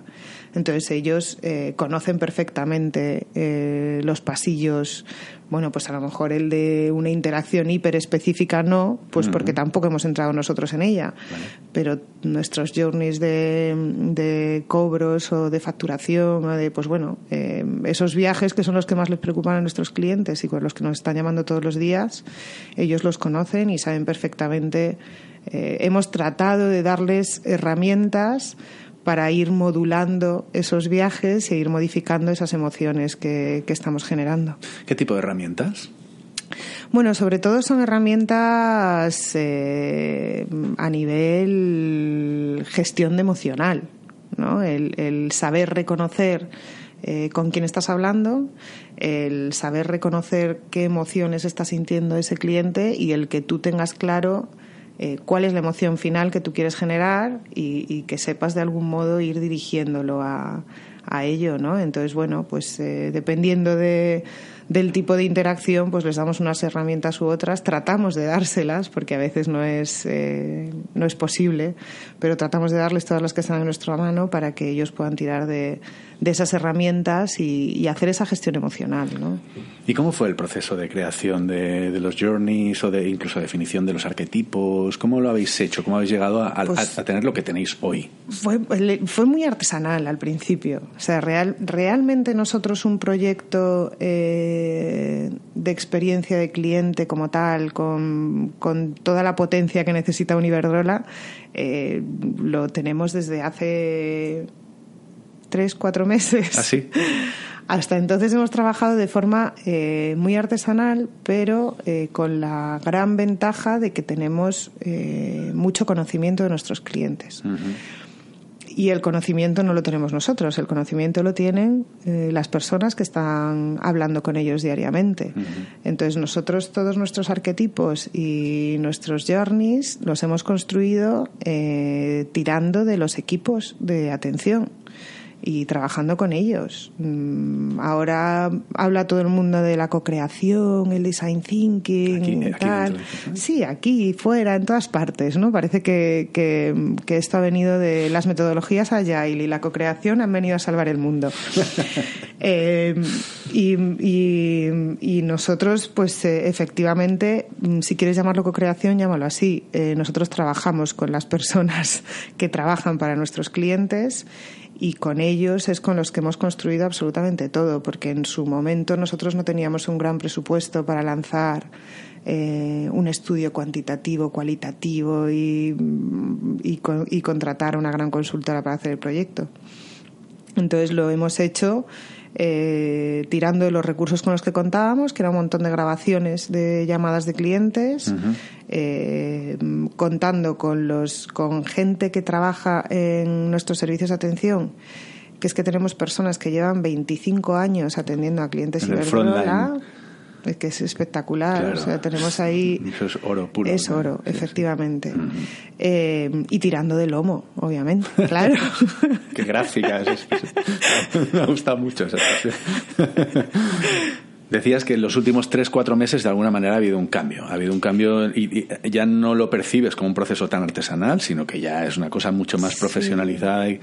Entonces 0.54 0.90
ellos 0.90 1.38
eh, 1.42 1.74
conocen 1.76 2.18
perfectamente 2.18 3.26
eh, 3.34 4.00
los 4.04 4.20
pasillos. 4.20 5.04
Bueno, 5.50 5.72
pues 5.72 5.88
a 5.88 5.92
lo 5.92 6.00
mejor 6.00 6.32
el 6.32 6.50
de 6.50 6.92
una 6.92 7.08
interacción 7.10 7.70
hiper 7.70 7.96
específica 7.96 8.62
no, 8.62 9.00
pues 9.10 9.26
uh 9.26 9.30
-huh. 9.30 9.32
porque 9.32 9.52
tampoco 9.52 9.86
hemos 9.86 10.04
entrado 10.04 10.32
nosotros 10.32 10.72
en 10.74 10.82
ella. 10.82 11.14
Vale. 11.30 11.44
Pero 11.72 12.00
nuestros 12.22 12.72
journeys 12.74 13.18
de, 13.18 13.74
de, 14.14 14.64
cobros 14.66 15.32
o 15.32 15.48
de 15.50 15.60
facturación, 15.60 16.44
o 16.44 16.56
de, 16.56 16.70
pues 16.70 16.86
bueno, 16.86 17.18
eh, 17.30 17.64
esos 17.84 18.14
viajes 18.14 18.52
que 18.52 18.62
son 18.62 18.74
los 18.74 18.86
que 18.86 18.94
más 18.94 19.08
les 19.08 19.18
preocupan 19.18 19.56
a 19.56 19.60
nuestros 19.60 19.90
clientes 19.90 20.44
y 20.44 20.48
con 20.48 20.62
los 20.62 20.74
que 20.74 20.84
nos 20.84 20.98
están 20.98 21.16
llamando 21.16 21.44
todos 21.44 21.64
los 21.64 21.76
días, 21.76 22.24
ellos 22.76 23.04
los 23.04 23.18
conocen 23.18 23.70
y 23.70 23.78
saben 23.78 24.04
perfectamente. 24.04 24.98
Eh, 25.46 25.78
hemos 25.80 26.10
tratado 26.10 26.68
de 26.68 26.82
darles 26.82 27.40
herramientas 27.44 28.56
para 29.08 29.30
ir 29.30 29.52
modulando 29.52 30.46
esos 30.52 30.90
viajes 30.90 31.50
e 31.50 31.56
ir 31.56 31.70
modificando 31.70 32.30
esas 32.30 32.52
emociones 32.52 33.16
que, 33.16 33.64
que 33.66 33.72
estamos 33.72 34.04
generando. 34.04 34.58
¿Qué 34.84 34.94
tipo 34.94 35.14
de 35.14 35.20
herramientas? 35.20 35.88
Bueno, 36.92 37.14
sobre 37.14 37.38
todo 37.38 37.62
son 37.62 37.80
herramientas 37.80 39.30
eh, 39.34 40.46
a 40.76 40.90
nivel 40.90 42.66
gestión 42.68 43.16
de 43.16 43.22
emocional, 43.22 43.84
¿no? 44.36 44.62
El, 44.62 45.32
saber 45.32 45.70
reconocer 45.70 46.50
eh, 47.02 47.30
con 47.30 47.50
quién 47.50 47.64
estás 47.64 47.88
hablando, 47.88 48.50
el 48.98 49.54
saber 49.54 49.86
reconocer 49.86 50.60
qué 50.70 50.84
emociones 50.84 51.46
está 51.46 51.64
sintiendo 51.64 52.18
ese 52.18 52.36
cliente 52.36 52.94
y 52.94 53.12
el 53.12 53.28
que 53.28 53.40
tú 53.40 53.58
tengas 53.58 53.94
claro 53.94 54.50
eh, 54.98 55.18
cuál 55.24 55.44
es 55.44 55.52
la 55.52 55.60
emoción 55.60 55.98
final 55.98 56.30
que 56.30 56.40
tú 56.40 56.52
quieres 56.52 56.76
generar 56.76 57.40
y, 57.54 58.02
que 58.02 58.18
sepas 58.18 58.54
de 58.54 58.60
algún 58.60 58.88
modo 58.88 59.20
ir 59.20 59.40
dirigiéndolo 59.40 60.22
a, 60.22 60.64
a 61.04 61.24
ello, 61.24 61.58
¿no? 61.58 61.78
Entonces, 61.78 62.14
bueno, 62.14 62.46
pues 62.48 62.78
dependiendo 62.78 63.76
de 63.76 64.24
del 64.68 64.92
tipo 64.92 65.16
de 65.16 65.24
interacción, 65.24 65.90
pues 65.90 66.04
les 66.04 66.16
damos 66.16 66.40
unas 66.40 66.62
herramientas 66.62 67.20
u 67.20 67.26
otras, 67.26 67.64
tratamos 67.64 68.14
de 68.14 68.26
dárselas, 68.26 68.88
porque 68.88 69.14
a 69.14 69.18
veces 69.18 69.48
no 69.48 69.64
es, 69.64 70.04
eh, 70.04 70.70
no 70.94 71.06
es 71.06 71.14
posible, 71.14 71.74
pero 72.18 72.36
tratamos 72.36 72.70
de 72.70 72.78
darles 72.78 73.04
todas 73.04 73.22
las 73.22 73.32
que 73.32 73.40
están 73.40 73.58
en 73.58 73.64
nuestra 73.64 73.96
mano 73.96 74.28
para 74.28 74.54
que 74.54 74.68
ellos 74.68 74.92
puedan 74.92 75.16
tirar 75.16 75.46
de, 75.46 75.80
de 76.20 76.30
esas 76.30 76.52
herramientas 76.52 77.38
y, 77.38 77.86
hacer 77.88 78.10
esa 78.10 78.26
gestión 78.26 78.54
emocional. 78.54 79.08
¿no? 79.18 79.38
¿Y 79.86 79.94
cómo 79.94 80.12
fue 80.12 80.28
el 80.28 80.36
proceso 80.36 80.76
de 80.76 80.90
creación 80.90 81.46
de, 81.46 81.98
los 82.00 82.16
journeys 82.16 82.84
o 82.84 82.90
de 82.90 83.08
incluso 83.08 83.40
definición 83.40 83.86
de 83.86 83.94
los 83.94 84.04
arquetipos? 84.04 84.98
¿Cómo 84.98 85.20
lo 85.20 85.30
habéis 85.30 85.58
hecho? 85.60 85.82
¿Cómo 85.82 85.96
habéis 85.96 86.10
llegado 86.10 86.42
a, 86.42 86.64
pues 86.66 86.96
tener 87.06 87.24
lo 87.24 87.32
que 87.32 87.40
tenéis 87.40 87.78
hoy? 87.80 88.10
Fue, 88.28 88.60
fue, 89.06 89.24
muy 89.24 89.44
artesanal 89.44 90.06
al 90.06 90.18
principio. 90.18 90.82
O 90.96 91.00
sea, 91.00 91.22
real, 91.22 91.56
realmente 91.60 92.34
nosotros 92.34 92.84
un 92.84 92.98
proyecto 92.98 93.96
eh, 94.00 94.57
de 95.54 95.70
experiencia 95.70 96.36
de 96.36 96.50
cliente 96.50 97.06
como 97.06 97.30
tal, 97.30 97.72
con, 97.72 98.52
con 98.58 98.94
toda 98.94 99.22
la 99.22 99.36
potencia 99.36 99.84
que 99.84 99.92
necesita 99.92 100.36
un 100.36 100.44
Iberdrola, 100.44 101.04
eh, 101.54 102.02
lo 102.42 102.68
tenemos 102.68 103.12
desde 103.12 103.42
hace 103.42 104.46
tres, 105.48 105.74
cuatro 105.74 106.06
meses. 106.06 106.58
Así. 106.58 106.90
¿Ah, 106.94 106.98
Hasta 107.68 107.98
entonces 107.98 108.32
hemos 108.32 108.50
trabajado 108.50 108.96
de 108.96 109.08
forma 109.08 109.52
eh, 109.66 110.14
muy 110.16 110.36
artesanal, 110.36 111.10
pero 111.22 111.76
eh, 111.84 112.08
con 112.12 112.40
la 112.40 112.80
gran 112.82 113.18
ventaja 113.18 113.78
de 113.78 113.92
que 113.92 114.00
tenemos 114.00 114.70
eh, 114.80 115.52
mucho 115.54 115.84
conocimiento 115.84 116.44
de 116.44 116.48
nuestros 116.48 116.80
clientes. 116.80 117.42
Y 118.78 118.90
el 118.90 119.00
conocimiento 119.00 119.64
no 119.64 119.74
lo 119.74 119.82
tenemos 119.82 120.12
nosotros, 120.12 120.56
el 120.56 120.68
conocimiento 120.68 121.24
lo 121.24 121.34
tienen 121.34 121.84
las 122.04 122.46
personas 122.46 122.94
que 122.94 123.02
están 123.02 123.76
hablando 123.82 124.22
con 124.22 124.36
ellos 124.36 124.62
diariamente. 124.62 125.34
Entonces 125.82 126.16
nosotros 126.16 126.70
todos 126.70 126.96
nuestros 126.96 127.28
arquetipos 127.28 128.08
y 128.14 128.76
nuestros 128.78 129.26
journeys 129.26 129.98
los 130.04 130.22
hemos 130.22 130.44
construido 130.44 131.28
tirando 132.30 132.84
de 132.84 132.96
los 132.98 133.18
equipos 133.18 133.74
de 133.80 134.12
atención 134.12 134.70
y 135.48 135.64
trabajando 135.64 136.18
con 136.18 136.34
ellos. 136.34 136.92
Mm, 136.98 137.80
ahora 137.80 138.50
habla 138.74 139.06
todo 139.06 139.22
el 139.22 139.28
mundo 139.28 139.62
de 139.62 139.78
la 139.78 139.88
co-creación, 139.88 140.92
el 140.92 141.02
design 141.02 141.40
thinking, 141.40 142.42
y 142.42 142.50
tal. 142.52 142.98
sí, 143.32 143.62
aquí, 143.62 144.12
fuera, 144.12 144.56
en 144.56 144.66
todas 144.66 144.88
partes, 144.88 145.38
¿no? 145.38 145.50
Parece 145.50 145.80
que, 145.80 146.28
que, 146.34 147.16
esto 147.16 147.38
ha 147.38 147.40
venido 147.40 147.78
de 147.78 148.10
las 148.10 148.26
metodologías 148.26 148.92
allá 148.92 149.26
y 149.26 149.46
la 149.46 149.62
co-creación 149.62 150.20
han 150.20 150.30
venido 150.30 150.54
a 150.54 150.58
salvar 150.58 150.86
el 150.86 150.98
mundo. 150.98 151.32
Eh, 152.40 152.94
y, 153.52 153.74
y, 155.00 155.22
nosotros, 155.22 155.88
pues 155.88 156.24
eh, 156.24 156.48
efectivamente, 156.48 157.48
mm, 157.60 157.80
si 157.80 157.96
quieres 157.96 158.16
llamarlo 158.16 158.44
co-creación, 158.44 158.96
llámalo 158.96 159.24
así. 159.24 159.64
Eh, 159.72 159.94
nosotros 159.96 160.30
trabajamos 160.30 160.94
con 160.94 161.10
las 161.10 161.26
personas 161.26 162.04
que 162.36 162.48
trabajan 162.48 162.96
para 162.98 163.16
nuestros 163.16 163.50
clientes 163.50 164.24
y 164.78 164.94
con 164.94 165.20
ellos 165.20 165.68
es 165.68 165.80
con 165.80 165.96
los 165.96 166.12
que 166.12 166.20
hemos 166.20 166.36
construido 166.36 166.86
absolutamente 166.86 167.48
todo, 167.48 167.82
porque 167.82 168.10
en 168.10 168.24
su 168.24 168.46
momento 168.46 168.96
nosotros 168.96 169.34
no 169.34 169.44
teníamos 169.44 169.88
un 169.88 169.98
gran 169.98 170.18
presupuesto 170.18 170.86
para 170.86 171.02
lanzar 171.02 171.70
eh, 172.24 172.88
un 172.92 173.08
estudio 173.08 173.52
cuantitativo, 173.52 174.30
cualitativo 174.30 175.30
y, 175.30 175.76
y, 176.62 176.80
y 177.10 177.22
contratar 177.22 177.74
a 177.74 177.78
una 177.78 177.90
gran 177.90 178.10
consultora 178.10 178.62
para 178.62 178.76
hacer 178.76 178.92
el 178.92 178.98
proyecto. 178.98 179.48
Entonces 180.54 180.92
lo 180.92 181.10
hemos 181.10 181.40
hecho 181.40 181.86
eh, 182.34 183.26
tirando 183.30 183.64
de 183.64 183.70
los 183.70 183.84
recursos 183.84 184.22
con 184.22 184.32
los 184.32 184.42
que 184.42 184.52
contábamos, 184.52 185.12
que 185.12 185.22
era 185.22 185.30
un 185.30 185.36
montón 185.36 185.62
de 185.62 185.70
grabaciones 185.70 186.50
de 186.50 186.86
llamadas 186.86 187.26
de 187.26 187.34
clientes, 187.34 188.14
eh, 188.68 189.56
contando 189.96 190.58
con, 190.58 190.88
los, 190.88 191.26
con 191.26 191.64
gente 191.64 192.10
que 192.10 192.22
trabaja 192.22 192.84
en 192.90 193.50
nuestros 193.50 193.78
servicios 193.78 194.10
de 194.10 194.14
atención 194.14 194.72
que 195.40 195.46
es 195.46 195.54
que 195.54 195.62
tenemos 195.62 195.94
personas 195.94 196.36
que 196.36 196.50
llevan 196.50 196.82
25 196.82 197.54
años 197.54 197.96
atendiendo 197.96 198.42
a 198.42 198.50
clientes 198.50 198.88
y 198.88 198.90
es 200.44 200.56
que 200.56 200.68
es 200.68 200.80
espectacular. 200.80 201.64
O 201.74 201.76
sea, 201.76 202.00
tenemos 202.00 202.40
ahí. 202.40 202.80
Eso 202.86 203.06
es 203.06 203.18
oro 203.22 203.52
puro. 203.52 203.70
Es 203.70 203.88
oro, 203.90 204.20
efectivamente. 204.24 205.12
Eh, 205.78 206.44
y 206.50 206.58
tirando 206.58 206.96
de 206.96 207.06
lomo, 207.06 207.46
obviamente, 207.56 208.08
claro. 208.28 208.54
Qué 209.34 209.44
gráfica. 209.44 210.02
Me 211.32 211.40
ha 211.40 211.46
gustado 211.46 211.76
mucho 211.76 212.04
esa 212.06 212.18
Decías 214.50 214.84
que 214.84 214.94
en 214.94 215.02
los 215.02 215.16
últimos 215.16 215.50
tres, 215.50 215.68
cuatro 215.68 215.94
meses 215.94 216.22
de 216.22 216.28
alguna 216.30 216.50
manera 216.50 216.74
ha 216.74 216.76
habido 216.76 216.98
un 216.98 217.06
cambio. 217.06 217.44
Ha 217.44 217.54
habido 217.54 217.72
un 217.72 217.80
cambio 217.80 218.26
y, 218.30 218.66
ya 218.84 219.04
no 219.04 219.34
lo 219.34 219.50
percibes 219.50 219.94
como 219.94 220.08
un 220.08 220.14
proceso 220.14 220.48
tan 220.48 220.62
artesanal, 220.62 221.20
sino 221.20 221.46
que 221.46 221.60
ya 221.60 221.84
es 221.86 221.96
una 221.96 222.08
cosa 222.08 222.32
mucho 222.32 222.58
más 222.58 222.76
profesionalizada. 222.76 223.68
Y, 223.68 223.80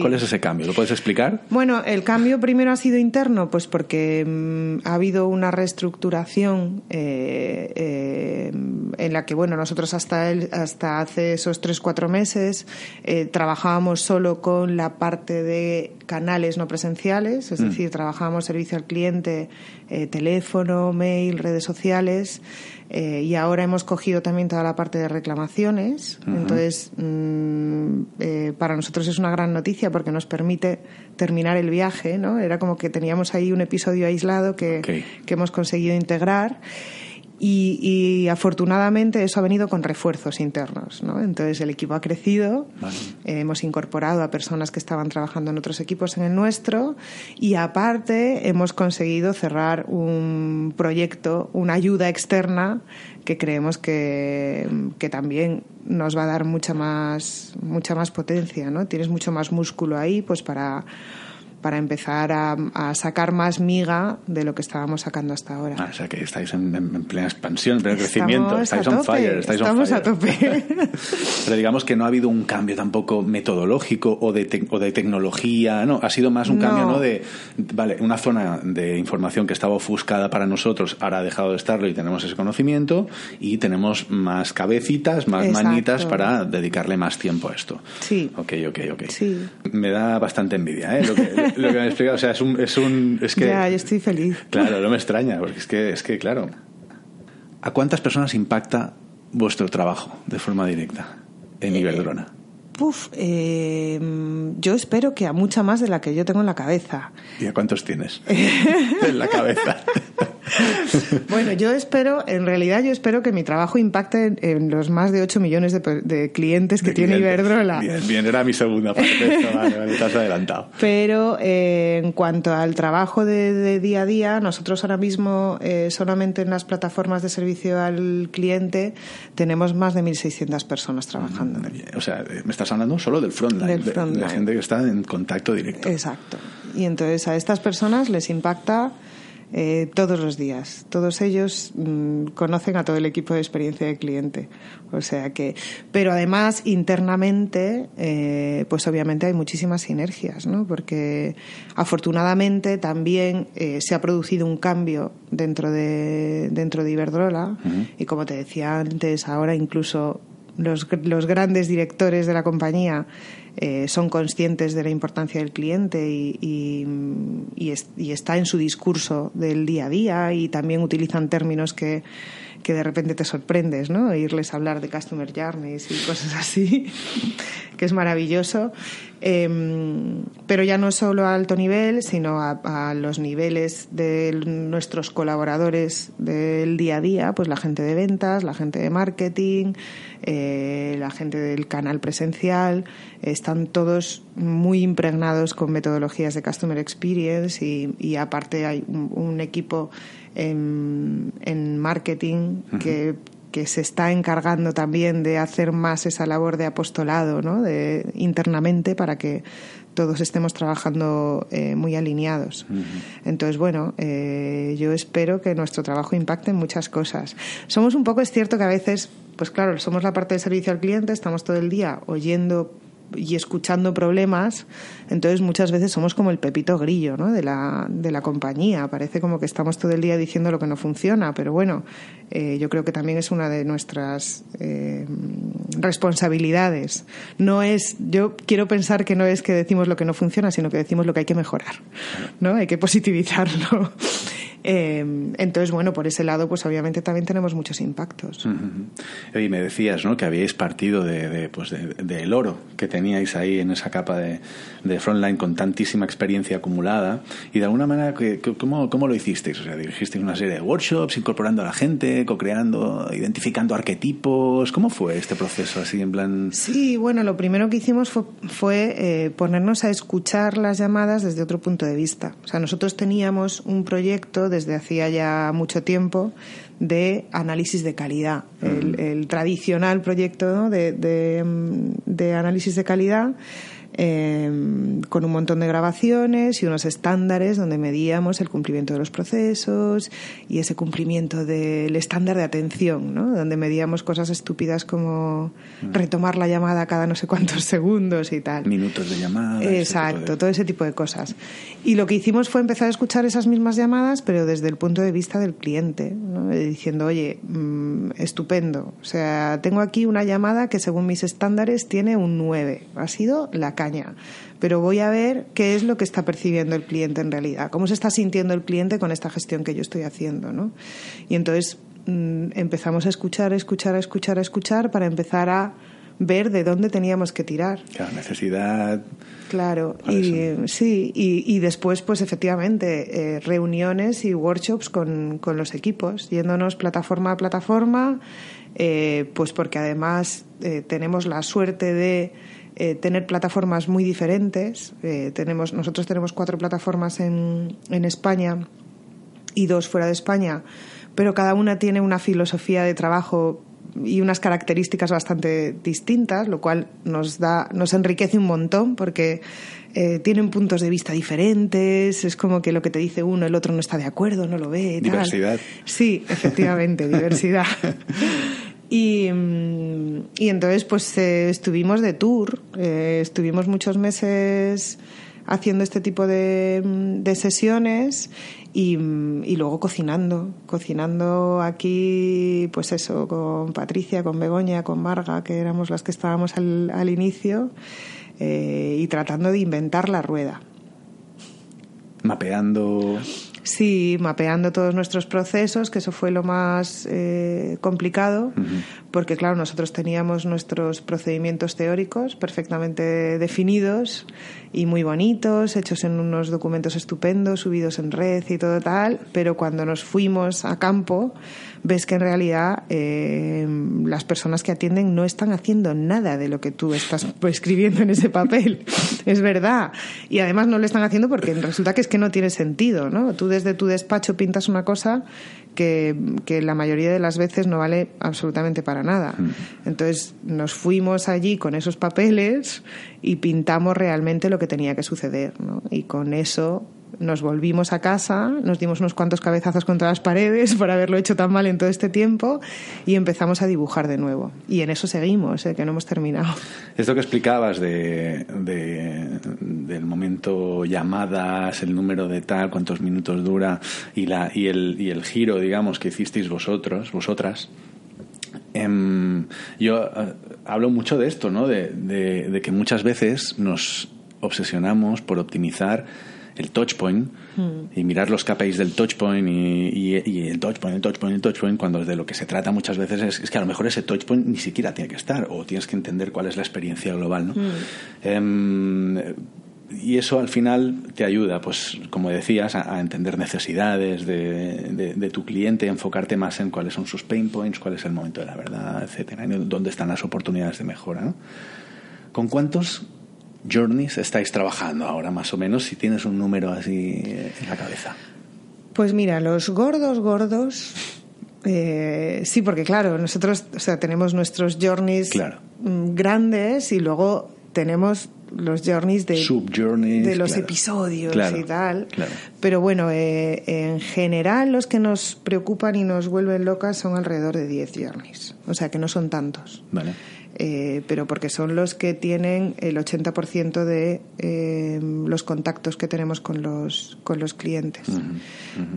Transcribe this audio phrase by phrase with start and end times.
[0.00, 0.66] ¿Cuál es ese cambio?
[0.66, 1.42] ¿Lo puedes explicar?
[1.48, 7.72] Bueno, el cambio primero ha sido interno, pues porque mm, ha habido una reestructuración eh,
[7.74, 8.52] eh,
[8.98, 12.66] en la que, bueno, nosotros hasta, el, hasta hace esos tres, cuatro meses
[13.04, 17.68] eh, trabajábamos solo con la parte de canales no presenciales, es mm.
[17.68, 19.48] decir, trabajábamos servicio al cliente
[19.88, 22.42] eh, teléfono, mail, redes sociales.
[22.90, 26.20] Eh, y ahora hemos cogido también toda la parte de reclamaciones.
[26.26, 30.80] Entonces, mm, eh, para nosotros es una gran noticia porque nos permite
[31.16, 32.38] terminar el viaje, ¿no?
[32.38, 36.60] Era como que teníamos ahí un episodio aislado que, que hemos conseguido integrar.
[37.44, 41.02] Y, afortunadamente eso ha venido con refuerzos internos.
[41.02, 41.20] ¿no?
[41.20, 42.68] Entonces el equipo ha crecido,
[43.24, 46.94] hemos incorporado a personas que estaban trabajando en otros equipos en el nuestro
[47.40, 52.80] y aparte hemos conseguido cerrar un proyecto, una ayuda externa
[53.24, 58.70] que creemos que, que también nos va a dar mucha más, mucha más potencia.
[58.70, 58.86] ¿no?
[58.86, 60.84] Tienes mucho más músculo ahí pues para
[61.62, 62.56] para empezar a,
[62.94, 65.76] sacar más miga de lo que estábamos sacando hasta ahora.
[65.78, 69.60] Ah, o sea que estáis en, plena expansión, en pleno crecimiento, estáis on fire, estáis
[69.60, 70.36] estamos on a tope.
[71.44, 75.86] Pero digamos que no ha habido un cambio tampoco metodológico o de, o de tecnología,
[75.86, 76.98] no, ha sido más un cambio, ¿no?
[76.98, 77.22] De,
[77.56, 81.86] vale, una zona de información que estaba ofuscada para nosotros, ahora ha dejado de estarlo
[81.86, 83.06] y tenemos ese conocimiento
[83.38, 87.80] y tenemos más cabecitas, más manitas para dedicarle más tiempo a esto.
[88.00, 88.30] Sí.
[88.36, 89.02] Ok, ok, ok.
[89.08, 89.48] Sí.
[89.70, 91.06] Me da bastante envidia, ¿eh?
[91.06, 93.68] Lo que, lo que me explica, o sea, es un, es un es que ya,
[93.68, 94.44] yo estoy feliz.
[94.50, 96.50] Claro, no me extraña, porque es que es que claro.
[97.60, 98.94] ¿A cuántas personas impacta
[99.32, 101.16] vuestro trabajo de forma directa
[101.60, 102.26] en Iberdrola?
[103.12, 104.00] Eh,
[104.58, 107.12] yo espero que a mucha más de la que yo tengo en la cabeza.
[107.38, 109.76] ¿Y a cuántos tienes en la cabeza?
[111.28, 115.22] bueno, yo espero, en realidad yo espero que mi trabajo impacte en, los más de
[115.22, 117.80] 8 millones de, clientes que tiene Iberdrola.
[117.80, 119.40] Bien, bien, era mi segunda parte.
[119.54, 120.70] vale, vale, estás adelantado.
[120.80, 126.42] Pero eh, en cuanto al trabajo de, día a día, nosotros ahora mismo eh, solamente
[126.42, 128.94] en las plataformas de servicio al cliente
[129.34, 131.60] tenemos más de 1.600 personas trabajando.
[131.96, 135.54] O sea, me estás hablando solo del frontline, de la gente que está en contacto
[135.54, 135.88] directo.
[135.88, 136.38] Exacto.
[136.74, 138.92] Y entonces a estas personas les impacta
[139.52, 140.86] eh, todos los días.
[140.88, 144.48] Todos ellos mm, conocen a todo el equipo de experiencia de cliente.
[144.92, 145.54] O sea que,
[145.90, 150.66] pero además internamente, eh, pues obviamente hay muchísimas sinergias, ¿no?
[150.66, 151.36] Porque
[151.74, 157.58] afortunadamente también eh, se ha producido un cambio dentro de dentro de Iberdrola
[157.98, 160.20] y como te decía antes, ahora incluso
[160.56, 163.06] los, los grandes directores de la compañía
[163.56, 166.38] eh, son conscientes de la importancia del cliente y,
[167.54, 172.02] y, está en su discurso del día a día y también utilizan términos que,
[172.64, 174.14] de repente te sorprendes, ¿no?
[174.14, 176.86] Irles a hablar de customer journeys y cosas así,
[177.76, 178.72] que es maravilloso.
[179.24, 186.10] Em, pero ya no solo a alto nivel, sino a, los niveles de nuestros colaboradores
[186.18, 189.74] del día a día, pues la gente de ventas, la gente de marketing,
[190.24, 192.84] eh, la gente del canal presencial,
[193.42, 197.64] están todos muy impregnados con metodologías de Customer Experience
[197.98, 199.90] y, aparte hay un, equipo
[200.36, 203.16] en, marketing que
[203.52, 207.60] que se está encargando también de hacer más esa labor de apostolado ¿no?
[207.60, 209.44] de, internamente para que
[209.92, 212.64] todos estemos trabajando eh, muy alineados.
[213.26, 217.36] Entonces, bueno, eh, yo espero que nuestro trabajo impacte en muchas cosas.
[217.66, 220.72] Somos un poco, es cierto que a veces, pues claro, somos la parte de servicio
[220.72, 222.72] al cliente, estamos todo el día oyendo
[223.16, 224.66] y escuchando problemas,
[225.10, 227.32] entonces muchas veces somos como el pepito grillo ¿no?
[227.32, 228.88] de, la, de la compañía.
[228.88, 231.84] Parece como que estamos todo el día diciendo lo que no funciona, pero bueno,
[232.30, 235.06] eh, yo creo que también es una de nuestras eh,
[235.78, 237.04] responsabilidades.
[237.38, 240.70] No es, yo quiero pensar que no es que decimos lo que no funciona, sino
[240.70, 241.74] que decimos lo que hay que mejorar,
[242.40, 242.54] ¿no?
[242.54, 243.92] Hay que positivizarlo.
[244.64, 245.04] Eh,
[245.38, 248.46] entonces, bueno, por ese lado, pues obviamente también tenemos muchos impactos.
[249.34, 250.16] Y me decías, ¿no?
[250.16, 254.40] Que habíais partido de, pues del oro que teníais ahí en esa capa de,
[254.98, 257.22] frontline con tantísima experiencia acumulada.
[257.52, 258.14] Y de alguna manera,
[258.58, 259.60] ¿cómo, ¿cómo lo hicisteis?
[259.60, 264.72] O sea, dirigisteis una serie de workshops, incorporando a la gente, co-creando, identificando arquetipos.
[264.72, 266.50] ¿Cómo fue este proceso así en plan?
[266.52, 271.42] Sí, bueno, lo primero que hicimos fue, fue eh, ponernos a escuchar las llamadas desde
[271.42, 272.34] otro punto de vista.
[272.44, 276.32] O sea, nosotros teníamos un proyecto desde hacía ya mucho tiempo
[276.78, 278.44] de análisis de calidad.
[278.62, 283.34] el, tradicional proyecto de, de, análisis de calidad
[283.94, 289.10] Em, con un montón de grabaciones y unos estándares donde medíamos el cumplimiento de los
[289.10, 290.10] procesos
[290.48, 293.36] y ese cumplimiento del estándar de atención, ¿no?
[293.36, 295.52] donde medíamos cosas estúpidas como
[295.82, 295.92] mm.
[295.92, 298.64] retomar la llamada cada no sé cuántos segundos y tal.
[298.64, 299.62] Minutos de llamada.
[299.62, 301.34] Exacto, todo ese tipo de cosas.
[301.84, 305.02] Y lo que hicimos fue empezar a escuchar esas mismas llamadas, pero desde el punto
[305.02, 306.16] de vista del cliente,
[306.50, 312.16] diciendo, oye, mm, estupendo, o sea, tengo aquí una llamada que según mis estándares tiene
[312.16, 313.74] un 9, ha sido la
[314.58, 317.86] pero voy a ver qué es lo que está percibiendo el cliente en realidad, cómo
[317.86, 320.72] se está sintiendo el cliente con esta gestión que yo estoy haciendo, ¿no?
[321.28, 325.74] Y entonces mm, empezamos a escuchar, a escuchar, a escuchar, a escuchar para empezar a
[326.18, 327.80] ver de dónde teníamos que tirar.
[327.98, 329.02] La necesidad.
[329.50, 336.30] Claro, y sí, y, después, pues efectivamente, eh, reuniones y workshops con, con, los equipos,
[336.30, 338.20] yéndonos plataforma a plataforma,
[338.74, 342.32] eh, pues porque además eh, tenemos la suerte de
[342.76, 344.94] eh, tener plataformas muy diferentes.
[345.02, 348.66] Eh, tenemos, nosotros tenemos cuatro plataformas en, en España
[349.54, 350.62] y dos fuera de España,
[351.14, 353.62] pero cada una tiene una filosofía de trabajo
[354.04, 359.42] y unas características bastante distintas, lo cual nos da, nos enriquece un montón porque
[359.94, 363.54] eh, tienen puntos de vista diferentes, es como que lo que te dice uno, el
[363.54, 365.00] otro no está de acuerdo, no lo ve.
[365.02, 365.60] Diversidad.
[365.84, 367.66] Sí, efectivamente, diversidad.
[368.94, 369.30] Y,
[370.36, 374.98] y entonces pues eh, estuvimos de tour, eh, estuvimos muchos meses
[375.46, 378.28] haciendo este tipo de, de sesiones
[378.74, 385.58] y, y, luego cocinando, cocinando aquí, pues eso, con Patricia, con Begoña, con Marga, que
[385.58, 387.70] éramos las que estábamos al, al inicio,
[388.40, 390.60] eh, y tratando de inventar la rueda.
[392.24, 393.18] Mapeando
[393.64, 398.52] Sí, mapeando todos nuestros procesos, que eso fue lo más eh, complicado,
[399.12, 404.26] porque claro, nosotros teníamos nuestros procedimientos teóricos perfectamente definidos
[404.72, 409.56] y muy bonitos, hechos en unos documentos estupendos, subidos en red y todo tal, pero
[409.56, 411.32] cuando nos fuimos a campo,
[411.84, 413.66] ves que en realidad eh,
[414.04, 418.10] las personas que atienden no están haciendo nada de lo que tú estás escribiendo en
[418.10, 418.84] ese papel.
[419.26, 419.92] es verdad.
[420.28, 423.34] Y además no lo están haciendo porque resulta que es que no tiene sentido, ¿no?
[423.34, 425.24] Tú desde tu despacho pintas una cosa
[425.74, 426.14] que,
[426.44, 429.34] que, la mayoría de las veces no vale absolutamente para nada.
[429.38, 429.50] Mm.
[429.86, 432.82] Entonces nos fuimos allí con esos papeles
[433.22, 435.54] y pintamos realmente lo que tenía que suceder.
[435.60, 435.82] ¿no?
[435.90, 436.86] Y con eso
[437.22, 441.36] nos volvimos a casa, nos dimos unos cuantos cabezazos contra las paredes por haberlo hecho
[441.36, 442.60] tan mal en todo este tiempo
[443.06, 444.52] y empezamos a dibujar de nuevo.
[444.68, 445.74] Y en eso seguimos, ¿eh?
[445.74, 446.54] que no hemos terminado.
[446.96, 448.44] Esto que explicabas de,
[449.60, 453.80] del momento llamadas, el número de tal, cuántos minutos dura
[454.14, 457.70] y, la, y, el, y el giro, digamos, que hicisteis vosotros, vosotras,
[458.74, 459.46] em,
[459.78, 460.32] yo eh,
[460.64, 461.66] hablo mucho de esto, ¿no?
[461.66, 464.08] De, de, que muchas veces nos
[464.40, 466.04] obsesionamos por optimizar
[466.56, 467.80] el touchpoint hmm.
[467.96, 472.04] y mirar los KPIs del touchpoint y, y, el touchpoint, el touchpoint, el touchpoint, cuando
[472.04, 474.58] de lo que se trata muchas veces es, que a lo mejor ese touchpoint ni
[474.58, 477.48] siquiera tiene que estar o tienes que entender cuál es la experiencia global.
[477.48, 477.54] ¿no?
[477.54, 477.70] Hmm.
[478.22, 479.34] Em,
[480.00, 485.44] y eso al final te ayuda, pues como decías, a, entender necesidades de, de, tu
[485.44, 488.56] cliente, enfocarte más en cuáles son sus pain points, cuál es el momento de la
[488.56, 491.20] verdad, etcétera, dónde están las oportunidades de mejora.
[491.20, 491.34] ¿no?
[492.32, 493.06] ¿Con cuántos
[493.70, 498.16] journeys estáis trabajando ahora, más o menos, si tienes un número así en la cabeza?
[498.92, 500.94] Pues mira, los gordos, gordos.
[501.64, 505.30] Eh, sí, porque claro, nosotros o sea, tenemos nuestros journeys
[505.80, 509.34] mm, grandes y luego tenemos los journeys de,
[510.22, 512.06] de los episodios y tal.
[512.60, 517.56] Pero bueno, eh, en general los que nos preocupan y nos vuelven locas son alrededor
[517.56, 518.54] de 10 journeys.
[518.66, 519.82] O sea que no son tantos.
[519.90, 520.12] Vale.
[520.56, 526.40] Eh, pero porque son los que tienen el 80% de eh, los contactos que tenemos
[526.40, 528.06] con los, con los clientes.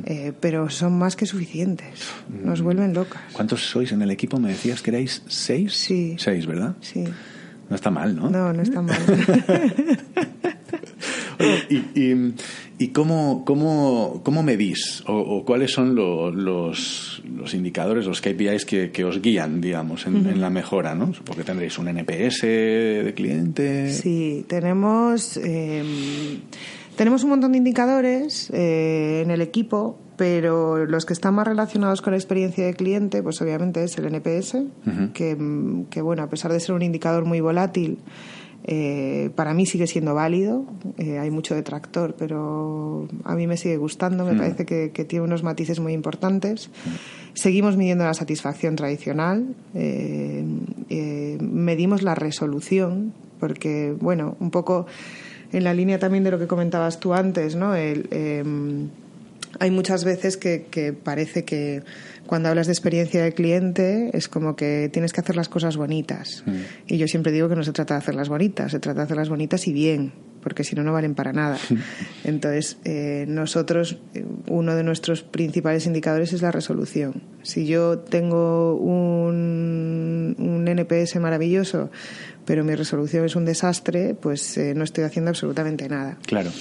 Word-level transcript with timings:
Eh, 0.05 0.33
pero 0.39 0.69
son 0.69 0.97
más 0.97 1.15
que 1.15 1.25
suficientes, 1.25 2.11
nos 2.43 2.61
vuelven 2.61 2.93
locas. 2.93 3.21
¿Cuántos 3.33 3.69
sois 3.69 3.91
en 3.91 4.01
el 4.01 4.11
equipo? 4.11 4.39
Me 4.39 4.49
decías 4.49 4.81
que 4.81 4.91
erais 4.91 5.23
seis. 5.27 5.73
Sí. 5.73 6.15
Seis, 6.17 6.45
¿verdad? 6.45 6.75
Sí. 6.81 7.05
No 7.69 7.75
está 7.75 7.89
mal, 7.89 8.15
¿no? 8.15 8.29
No, 8.29 8.53
no 8.53 8.61
está 8.61 8.81
mal. 8.81 8.97
y, 11.69 12.33
y, 12.77 12.87
cómo, 12.89 13.43
cómo, 13.45 14.21
cómo 14.23 14.43
medís 14.43 15.03
o, 15.07 15.43
cuáles 15.45 15.71
son 15.71 15.95
los, 15.95 16.33
los, 17.25 17.53
indicadores, 17.53 18.05
los 18.05 18.21
KPIs 18.21 18.65
que, 18.65 18.91
que 18.91 19.03
os 19.03 19.21
guían, 19.21 19.61
digamos, 19.61 20.07
en, 20.07 20.39
la 20.41 20.49
mejora, 20.49 20.95
¿no? 20.95 21.11
Porque 21.23 21.43
tendréis 21.43 21.77
un 21.77 21.87
NPS 21.87 22.41
de 22.41 23.13
cliente. 23.15 23.91
Sí, 23.91 24.45
tenemos, 24.47 25.37
em, 25.37 26.39
tenemos 26.95 27.23
un 27.23 27.29
montón 27.31 27.51
de 27.53 27.57
indicadores 27.57 28.49
eh, 28.53 29.21
en 29.23 29.31
el 29.31 29.41
equipo 29.41 29.99
pero 30.17 30.85
los 30.85 31.05
que 31.05 31.13
están 31.13 31.35
más 31.35 31.45
relacionados 31.45 32.01
con 32.01 32.11
la 32.11 32.17
experiencia 32.17 32.65
de 32.65 32.73
cliente, 32.73 33.21
pues 33.21 33.41
obviamente 33.41 33.83
es 33.83 33.97
el 33.97 34.05
NPS, 34.05 34.57
que, 35.13 35.37
que, 35.89 36.01
bueno, 36.01 36.23
a 36.23 36.29
pesar 36.29 36.53
de 36.53 36.59
ser 36.59 36.73
un 36.73 36.81
indicador 36.81 37.25
muy 37.25 37.41
volátil, 37.41 37.99
eh, 38.67 39.29
para 39.35 39.53
mí 39.53 39.67
sigue 39.67 39.85
siendo 39.85 40.15
válido, 40.15 40.65
eh, 40.97 41.19
hay 41.19 41.29
mucho 41.29 41.53
detractor, 41.53 42.15
pero 42.17 43.07
a 43.23 43.35
mí 43.35 43.45
me 43.45 43.57
sigue 43.57 43.77
gustando, 43.77 44.25
me 44.25 44.33
parece 44.33 44.65
que, 44.65 44.89
tiene 45.05 45.23
unos 45.23 45.43
matices 45.43 45.79
muy 45.79 45.93
importantes. 45.93 46.71
Seguimos 47.35 47.77
midiendo 47.77 48.05
la 48.05 48.15
satisfacción 48.15 48.75
tradicional, 48.75 49.55
eh, 49.75 50.43
medimos 51.39 52.01
la 52.01 52.15
resolución, 52.15 53.13
porque, 53.39 53.95
bueno, 53.99 54.35
un 54.39 54.49
poco 54.49 54.87
en 55.51 55.63
la 55.63 55.73
línea 55.73 55.99
también 55.99 56.23
de 56.23 56.31
lo 56.31 56.39
que 56.39 56.47
comentabas 56.47 56.99
tú 56.99 57.13
antes, 57.13 57.55
¿no? 57.55 57.75
El, 57.75 58.07
em, 58.09 58.89
hay 59.59 59.71
muchas 59.71 60.03
veces 60.03 60.37
que, 60.37 60.93
parece 61.03 61.45
que 61.45 61.83
cuando 62.25 62.49
hablas 62.49 62.67
de 62.67 62.73
experiencia 62.73 63.23
de 63.23 63.33
cliente 63.33 64.09
es 64.13 64.27
como 64.27 64.55
que 64.55 64.89
tienes 64.91 65.13
que 65.13 65.21
hacer 65.21 65.35
las 65.35 65.49
cosas 65.49 65.77
bonitas. 65.77 66.43
Mm. 66.45 66.51
Y 66.87 66.97
yo 66.97 67.07
siempre 67.07 67.31
digo 67.31 67.49
que 67.49 67.55
no 67.55 67.63
se 67.63 67.71
trata 67.71 67.95
de 67.95 67.99
hacerlas 67.99 68.29
bonitas, 68.29 68.71
se 68.71 68.79
trata 68.79 69.01
de 69.01 69.03
hacerlas 69.05 69.29
bonitas 69.29 69.67
y 69.67 69.73
bien, 69.73 70.13
porque 70.41 70.63
si 70.63 70.75
no, 70.75 70.83
no 70.83 70.93
valen 70.93 71.15
para 71.15 71.33
nada. 71.33 71.57
Entonces, 72.23 72.77
eh, 72.83 73.25
nosotros, 73.27 73.97
eh, 74.13 74.25
uno 74.47 74.75
de 74.75 74.83
nuestros 74.83 75.23
principales 75.23 75.85
indicadores 75.85 76.33
es 76.33 76.41
la 76.41 76.51
resolución. 76.51 77.23
Si 77.43 77.65
yo 77.65 77.99
tengo 77.99 78.75
un, 78.75 80.35
un 80.37 80.67
NPS 80.67 81.17
maravilloso, 81.17 81.89
pero 82.45 82.63
mi 82.63 82.75
resolución 82.75 83.25
es 83.25 83.35
un 83.35 83.45
desastre, 83.45 84.13
pues 84.13 84.57
eh, 84.57 84.73
no 84.75 84.83
estoy 84.83 85.03
haciendo 85.03 85.29
absolutamente 85.29 85.89
nada. 85.89 86.17
Claro. 86.25 86.51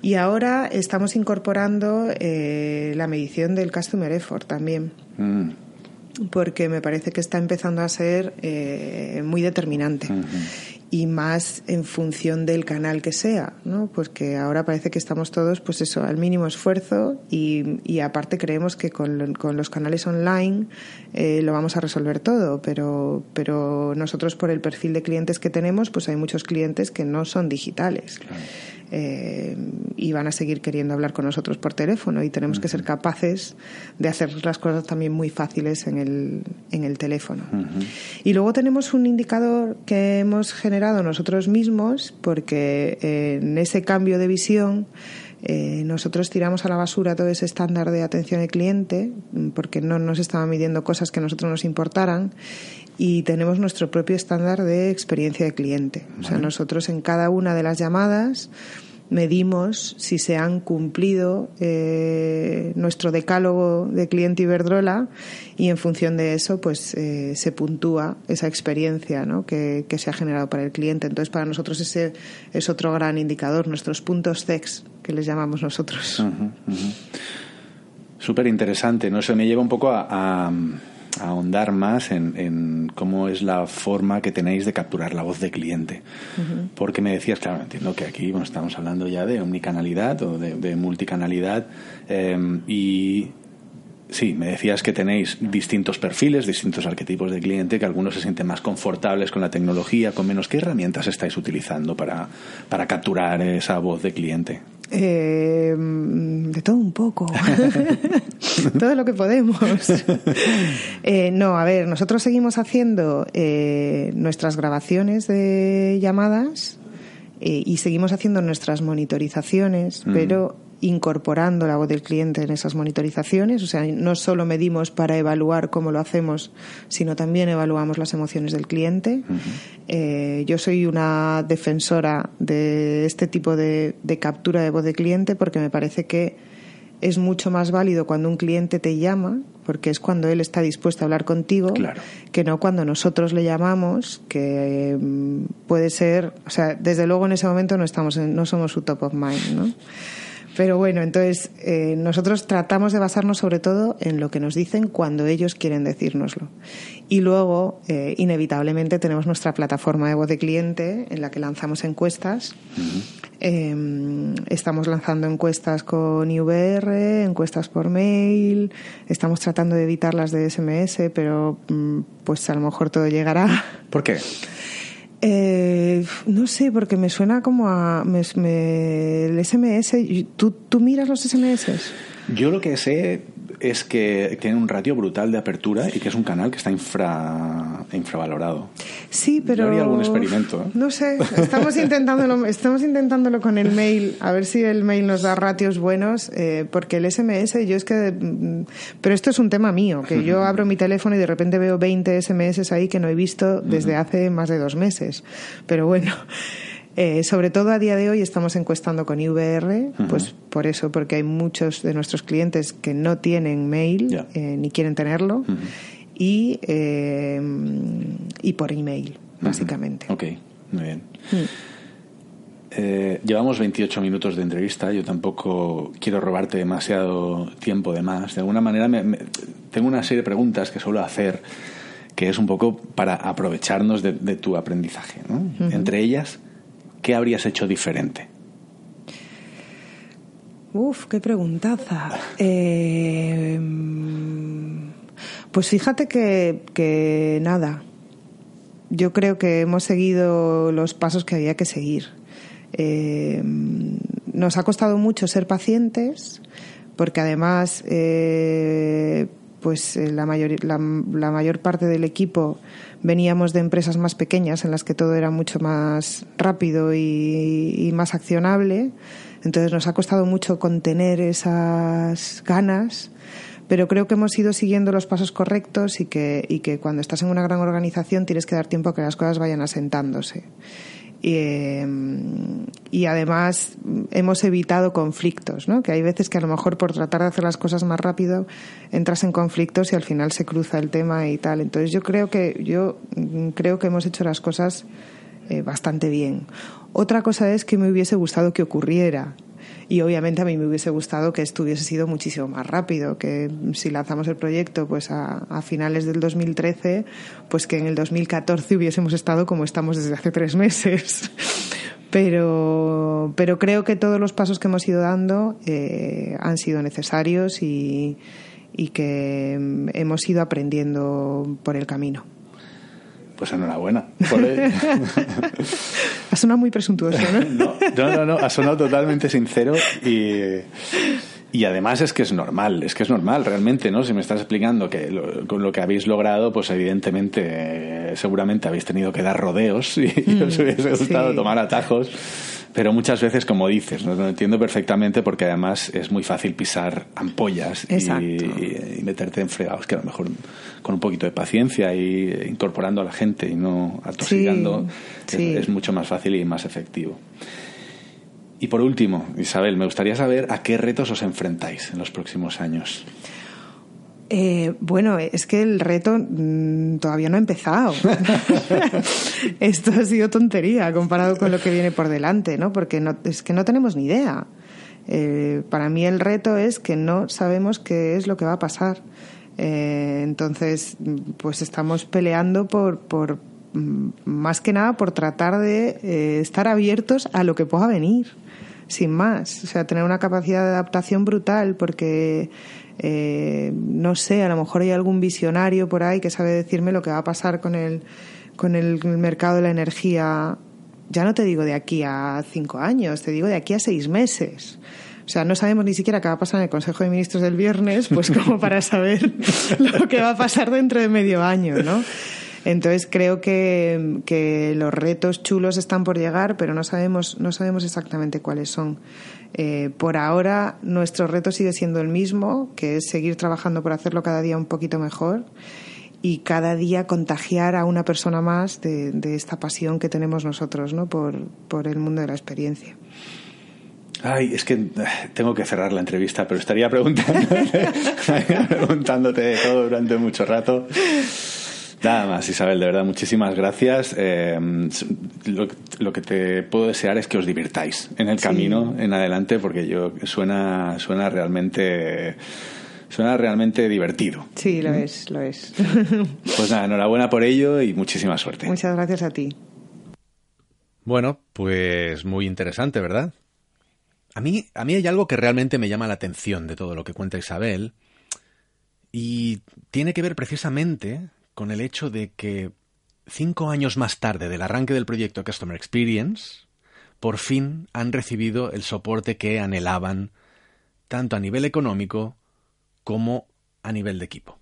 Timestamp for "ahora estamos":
0.14-1.16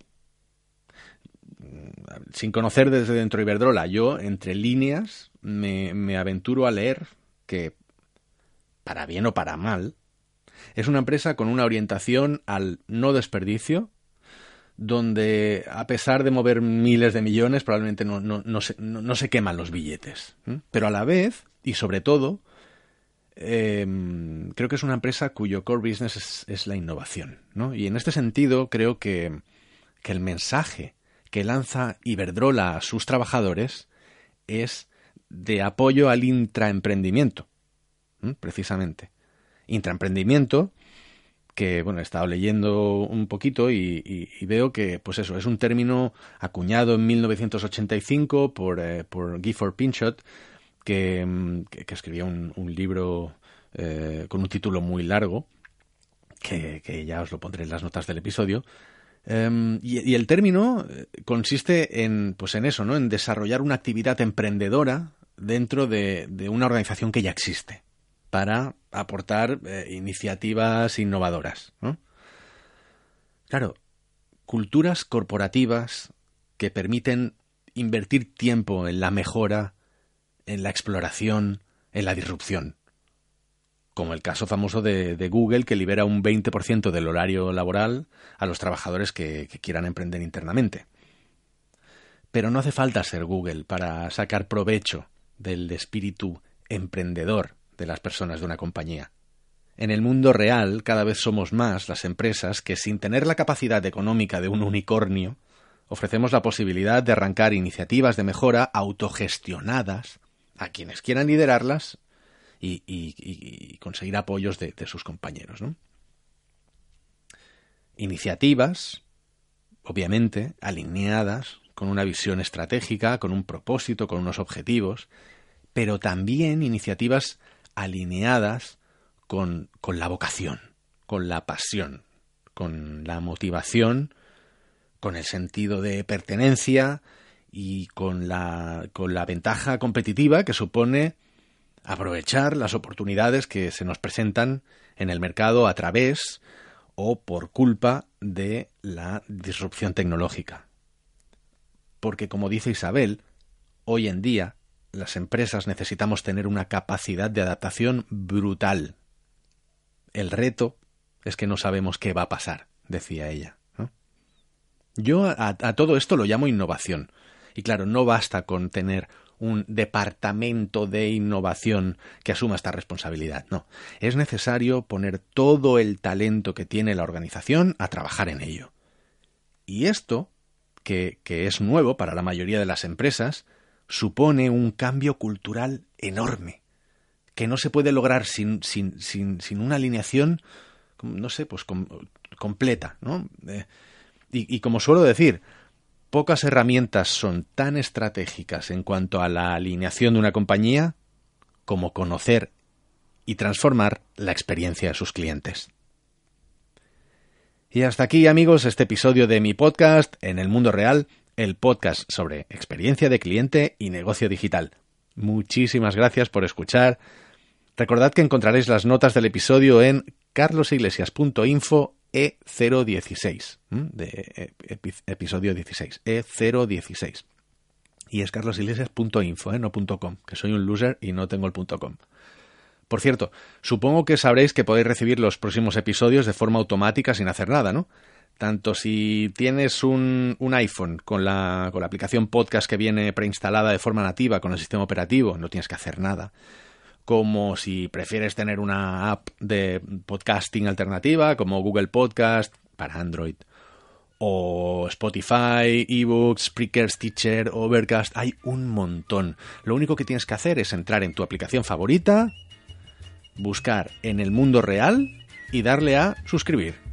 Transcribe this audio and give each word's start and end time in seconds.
Sin 2.33 2.51
conocer 2.51 2.89
desde 2.89 3.13
dentro 3.13 3.37
de 3.37 3.43
Iberdrola, 3.43 3.85
yo, 3.85 4.19
entre 4.19 4.55
líneas, 4.55 5.31
me, 5.43 5.93
me 5.93 6.17
aventuro 6.17 6.67
a 6.67 6.71
leer 6.71 7.09
que, 7.45 7.75
para 8.85 9.05
bien 9.05 9.27
o 9.27 9.35
para 9.35 9.59
mal, 9.59 9.97
es 10.75 10.89
una 10.89 11.01
empresa 11.01 11.37
con 11.37 11.49
una 11.49 11.67
orientación 11.67 12.41
al 12.47 12.81
no 12.87 13.13
desperdicio, 13.13 13.91
donde 14.77 15.65
a 15.71 15.87
pesar 15.87 16.23
de 16.23 16.31
mover 16.31 16.61
miles 16.61 17.15
de 17.15 17.23
millones 17.23 17.65
probablemente 17.65 18.05
no, 18.05 18.21
no, 18.21 18.43
no, 18.45 18.61
se, 18.61 18.77
no 18.79 19.15
se, 19.15 19.31
queman 19.31 19.57
los 19.57 19.71
billetes. 19.71 20.37
Pero 20.71 20.87
a 20.87 20.91
la 20.91 21.05
vez, 21.05 21.45
y 21.63 21.75
sobre 21.75 22.01
todo, 22.01 22.41
em, 23.37 24.51
creo 24.51 24.69
que 24.69 24.77
es 24.77 24.83
una 24.83 24.95
empresa 24.95 25.31
cuyo 25.31 25.65
core 25.65 25.91
business 25.91 26.45
es, 26.47 26.67
la 26.67 26.77
innovación. 26.77 27.39
¿no? 27.55 27.75
Y 27.75 27.87
en 27.87 27.97
este 27.97 28.13
sentido 28.13 28.69
creo 28.69 28.99
que, 28.99 29.41
que 30.03 30.13
el 30.13 30.21
mensaje 30.21 30.95
que 31.31 31.45
lanza 31.45 31.99
Iberdrola 32.05 32.77
a 32.77 32.81
sus 32.83 33.07
trabajadores 33.07 33.89
es 34.47 34.89
de 35.29 35.63
apoyo 35.63 36.09
al 36.09 36.23
intraemprendimiento, 36.25 37.49
precisamente. 38.41 39.11
Intraemprendimiento 39.67 40.71
que 41.57 41.83
bueno, 41.83 42.01
he 42.01 42.03
estado 42.03 42.27
leyendo 42.27 42.99
un 42.99 43.27
poquito 43.27 43.71
y, 43.71 44.29
veo 44.43 44.73
que, 44.73 45.01
pues 45.01 45.19
eso, 45.19 45.39
es 45.39 45.47
un 45.47 45.57
término 45.57 46.13
acuñado 46.39 46.95
en 46.95 47.07
1985 47.07 48.53
por, 48.53 48.79
eh, 48.79 49.05
por 49.05 49.43
Gifford 49.43 49.75
Pinchot, 49.75 50.23
que, 50.85 51.25
mm, 51.27 51.65
que, 51.65 51.95
escribió 51.95 52.27
un, 52.27 52.75
libro 52.75 53.35
eh, 53.73 54.27
con 54.29 54.43
un 54.43 54.49
título 54.49 54.83
muy 54.83 55.03
largo, 55.03 55.47
que, 56.41 57.05
ya 57.07 57.23
os 57.23 57.33
lo 57.33 57.41
pondré 57.41 57.65
en 57.65 57.71
las 57.71 57.83
notas 57.83 58.07
del 58.07 58.19
episodio. 58.19 58.63
Em, 59.25 59.81
y, 59.83 60.15
el 60.15 60.27
término 60.27 60.87
eh, 60.89 61.07
consiste 61.25 62.05
en, 62.05 62.35
pues 62.37 62.55
en 62.55 62.67
eso, 62.67 62.85
¿no? 62.85 62.97
En 62.97 63.09
desarrollar 63.09 63.63
una 63.63 63.77
actividad 63.77 64.21
emprendedora 64.21 65.13
dentro 65.39 65.87
de 65.87 66.49
una 66.51 66.67
organización 66.67 67.13
que 67.13 67.23
ya 67.23 67.31
existe 67.31 67.86
para 68.31 68.75
aportar 68.91 69.61
eh, 69.67 69.89
iniciativas 69.91 70.99
innovadoras. 70.99 71.73
Claro, 73.49 73.75
culturas 74.45 75.05
corporativas 75.05 76.13
que 76.57 76.71
permiten 76.71 77.35
invertir 77.75 78.35
tiempo 78.35 78.89
en 78.89 79.01
la 79.01 79.11
mejora, 79.11 79.75
en 80.47 80.63
la 80.63 80.71
exploración, 80.71 81.63
en 81.93 82.05
la 82.05 82.15
disrupción. 82.15 82.77
Como 83.95 84.13
el 84.13 84.23
caso 84.23 84.47
famoso 84.47 84.83
de, 84.83 85.29
Google, 85.31 85.65
que 85.65 85.77
libera 85.77 86.05
un 86.05 86.23
20% 86.23 86.91
del 86.91 87.09
horario 87.09 87.53
laboral 87.53 88.09
a 88.37 88.47
los 88.47 88.59
trabajadores 88.59 89.13
que 89.13 89.49
quieran 89.63 89.87
emprender 89.87 90.21
internamente. 90.21 90.87
Pero 92.31 92.51
no 92.51 92.59
hace 92.59 92.73
falta 92.73 93.03
ser 93.03 93.25
Google 93.25 93.65
para 93.65 94.11
sacar 94.11 94.49
provecho 94.49 95.09
del 95.39 95.71
espíritu 95.71 96.43
emprendedor 96.69 97.56
de 97.77 97.87
las 97.87 98.01
personas 98.01 98.41
de 98.41 98.47
una 98.47 98.57
compañía. 98.57 99.11
En 99.77 99.91
el 99.91 100.01
mundo 100.01 100.33
real 100.33 100.83
cada 100.83 101.05
vez 101.05 101.19
somos 101.19 101.53
más 101.53 101.89
las 101.89 102.05
empresas 102.05 102.63
que, 102.63 102.77
sin 102.77 102.99
tener 102.99 103.27
la 103.27 103.35
capacidad 103.35 103.85
económica 103.85 104.41
de 104.41 104.49
un 104.49 104.63
unicornio, 104.63 105.37
ofrecemos 105.89 106.33
la 106.33 106.43
posibilidad 106.43 107.03
de 107.03 107.13
arrancar 107.13 107.53
iniciativas 107.53 108.17
de 108.17 108.25
mejora 108.25 108.65
autogestionadas 108.65 110.19
a 110.57 110.71
quienes 110.71 111.03
quieran 111.03 111.27
liderarlas 111.27 111.99
y, 112.59 113.79
conseguir 113.79 114.17
apoyos 114.17 114.59
de, 114.59 114.75
sus 114.87 115.05
compañeros. 115.05 115.61
Iniciativas, 117.97 119.03
obviamente, 119.83 120.55
alineadas 120.61 121.61
con 121.75 121.89
una 121.89 122.05
visión 122.05 122.41
estratégica, 122.41 123.19
con 123.19 123.33
un 123.33 123.45
propósito, 123.45 124.09
con 124.09 124.21
unos 124.21 124.39
objetivos, 124.39 125.09
pero 125.73 126.01
también 126.01 126.63
iniciativas 126.63 127.39
alineadas 127.77 128.79
con, 129.29 129.71
con 129.81 130.01
la 130.01 130.09
vocación, 130.09 130.61
con 131.07 131.29
la 131.29 131.47
pasión, 131.47 132.03
con 132.55 133.05
la 133.05 133.21
motivación, 133.21 134.13
con 134.99 135.15
el 135.15 135.25
sentido 135.25 135.83
de 135.83 136.03
pertenencia 136.03 137.03
y 137.53 137.87
con 137.89 138.27
la, 138.27 138.89
con 138.93 139.15
la 139.15 139.25
ventaja 139.25 139.79
competitiva 139.79 140.45
que 140.45 140.53
supone 140.53 141.15
aprovechar 141.85 142.57
las 142.57 142.75
oportunidades 142.75 143.47
que 143.47 143.71
se 143.71 143.85
nos 143.85 143.99
presentan 143.99 144.63
en 144.97 145.11
el 145.11 145.21
mercado 145.21 145.69
a 145.69 145.75
través 145.75 146.41
o 146.97 147.21
por 147.21 147.51
culpa 147.51 148.07
de 148.21 148.71
la 148.83 149.23
disrupción 149.29 149.95
tecnológica. 149.95 150.67
Porque, 152.01 152.29
como 152.29 152.49
dice 152.49 152.71
Isabel, 152.71 153.23
hoy 153.85 154.09
en 154.09 154.23
día 154.23 154.56
las 154.97 155.17
empresas 155.17 155.67
necesitamos 155.67 156.23
tener 156.23 156.47
una 156.47 156.67
capacidad 156.67 157.31
de 157.31 157.43
adaptación 157.43 158.07
brutal. 158.11 158.97
El 160.13 160.31
reto 160.31 160.77
es 161.25 161.37
que 161.37 161.47
no 161.47 161.57
sabemos 161.57 161.99
qué 161.99 162.13
va 162.13 162.23
a 162.23 162.29
pasar, 162.29 162.69
decía 162.89 163.29
ella. 163.29 163.57
Yo 164.97 165.27
a, 165.27 165.55
todo 165.75 165.97
esto 165.97 166.17
lo 166.17 166.25
llamo 166.25 166.47
innovación. 166.47 167.13
Y 167.55 167.63
claro, 167.63 167.87
no 167.87 168.05
basta 168.05 168.43
con 168.43 168.71
tener 168.71 169.09
un 169.39 169.65
departamento 169.69 170.87
de 170.87 171.11
innovación 171.11 171.99
que 172.25 172.33
asuma 172.33 172.57
esta 172.57 172.73
responsabilidad. 172.73 173.45
No, 173.51 173.67
es 174.01 174.17
necesario 174.17 174.83
poner 174.83 175.19
todo 175.19 175.79
el 175.79 176.01
talento 176.01 176.55
que 176.55 176.65
tiene 176.65 176.95
la 176.95 177.03
organización 177.03 177.77
a 177.79 177.89
trabajar 177.89 178.29
en 178.29 178.41
ello. 178.41 178.73
Y 179.67 179.87
esto, 179.87 180.31
que, 180.83 181.19
que 181.23 181.47
es 181.47 181.61
nuevo 181.61 181.97
para 181.97 182.15
la 182.15 182.23
mayoría 182.23 182.59
de 182.59 182.67
las 182.67 182.85
empresas, 182.85 183.45
supone 183.89 184.51
un 184.51 184.71
cambio 184.73 185.19
cultural 185.19 185.85
enorme, 185.99 186.63
que 187.35 187.47
no 187.47 187.57
se 187.57 187.71
puede 187.71 187.93
lograr 187.93 188.25
sin, 188.25 188.63
sin, 188.63 189.01
sin, 189.01 189.41
sin 189.41 189.61
una 189.61 189.77
alineación, 189.77 190.43
no 191.03 191.29
sé, 191.29 191.47
pues 191.47 191.65
completa, 192.39 192.97
¿no? 193.01 193.29
Eh, 193.47 193.67
y, 194.33 194.55
y 194.55 194.61
como 194.61 194.81
suelo 194.81 195.03
decir, 195.03 195.43
pocas 196.11 196.45
herramientas 196.45 197.09
son 197.09 197.47
tan 197.55 197.77
estratégicas 197.77 198.71
en 198.71 198.83
cuanto 198.83 199.21
a 199.23 199.29
la 199.29 199.55
alineación 199.55 200.15
de 200.15 200.21
una 200.21 200.33
compañía 200.33 200.95
como 201.65 201.93
conocer 201.93 202.51
y 203.27 203.35
transformar 203.35 204.01
la 204.17 204.33
experiencia 204.33 204.89
de 204.89 204.95
sus 204.95 205.13
clientes. 205.13 205.69
Y 207.71 207.83
hasta 207.83 208.05
aquí 208.05 208.27
amigos 208.27 208.65
este 208.65 208.85
episodio 208.85 209.27
de 209.27 209.41
mi 209.41 209.53
podcast 209.53 210.17
En 210.23 210.39
el 210.39 210.49
Mundo 210.49 210.73
Real, 210.73 211.09
el 211.37 211.55
podcast 211.57 212.05
sobre 212.09 212.47
experiencia 212.51 213.09
de 213.09 213.19
cliente 213.19 213.77
y 213.79 213.91
negocio 213.91 214.29
digital. 214.29 214.73
Muchísimas 215.15 215.97
gracias 215.97 216.29
por 216.29 216.45
escuchar. 216.45 216.99
Recordad 217.77 218.13
que 218.13 218.23
encontraréis 218.23 218.69
las 218.69 218.87
notas 218.87 219.15
del 219.15 219.27
episodio 219.27 219.83
en 219.83 220.15
carlosiglesias.info 220.33 221.95
E016, 222.13 223.59
de 223.71 224.55
episodio 225.07 225.55
16, 225.55 226.01
E016. 226.05 227.25
Y 228.09 228.23
es 228.23 228.31
carlosiglesias.info, 228.31 229.53
¿eh? 229.53 229.59
no 229.59 229.73
.com, 229.73 230.17
que 230.27 230.37
soy 230.37 230.53
un 230.53 230.65
loser 230.65 230.97
y 231.01 231.13
no 231.13 231.29
tengo 231.29 231.47
el 231.47 231.53
.com. 231.53 231.97
Por 232.89 233.01
cierto, 233.01 233.33
supongo 233.63 234.05
que 234.05 234.17
sabréis 234.17 234.53
que 234.53 234.65
podéis 234.65 234.87
recibir 234.87 235.19
los 235.19 235.39
próximos 235.39 235.77
episodios 235.77 236.25
de 236.25 236.33
forma 236.33 236.59
automática 236.59 237.15
sin 237.15 237.29
hacer 237.29 237.49
nada, 237.49 237.73
¿no? 237.73 237.89
Tanto 238.39 238.75
si 238.75 239.33
tienes 239.35 239.83
un, 239.83 240.37
un 240.39 240.55
iPhone 240.55 241.01
con 241.05 241.25
la, 241.25 241.71
con 241.73 241.81
la 241.81 241.87
aplicación 241.87 242.27
podcast 242.27 242.69
que 242.69 242.77
viene 242.77 243.13
preinstalada 243.13 243.73
de 243.73 243.79
forma 243.79 244.03
nativa 244.03 244.41
con 244.41 244.53
el 244.53 244.59
sistema 244.59 244.83
operativo, 244.83 245.39
no 245.39 245.49
tienes 245.49 245.69
que 245.69 245.75
hacer 245.75 245.99
nada 245.99 246.33
como 247.07 247.57
si 247.57 247.87
prefieres 247.87 248.35
tener 248.35 248.59
una 248.59 249.13
app 249.13 249.29
de 249.39 249.81
podcasting 250.07 250.67
alternativa 250.67 251.37
como 251.37 251.63
Google 251.63 251.87
Podcast 251.87 252.53
para 252.77 252.95
Android 252.95 253.37
o 254.19 254.89
Spotify, 254.89 255.87
eBooks, 255.89 256.45
Spreaker, 256.47 256.91
Stitcher, 256.91 257.51
Overcast, 257.53 258.17
hay 258.17 258.35
un 258.45 258.67
montón. 258.67 259.37
Lo 259.65 259.75
único 259.75 259.95
que 259.95 260.05
tienes 260.05 260.27
que 260.27 260.35
hacer 260.35 260.59
es 260.59 260.73
entrar 260.73 261.05
en 261.05 261.15
tu 261.15 261.23
aplicación 261.23 261.65
favorita, 261.65 262.33
buscar 263.37 263.91
en 264.03 264.19
el 264.19 264.31
mundo 264.31 264.63
real 264.63 265.09
y 265.53 265.63
darle 265.63 265.97
a 265.97 266.17
suscribir. 266.25 266.86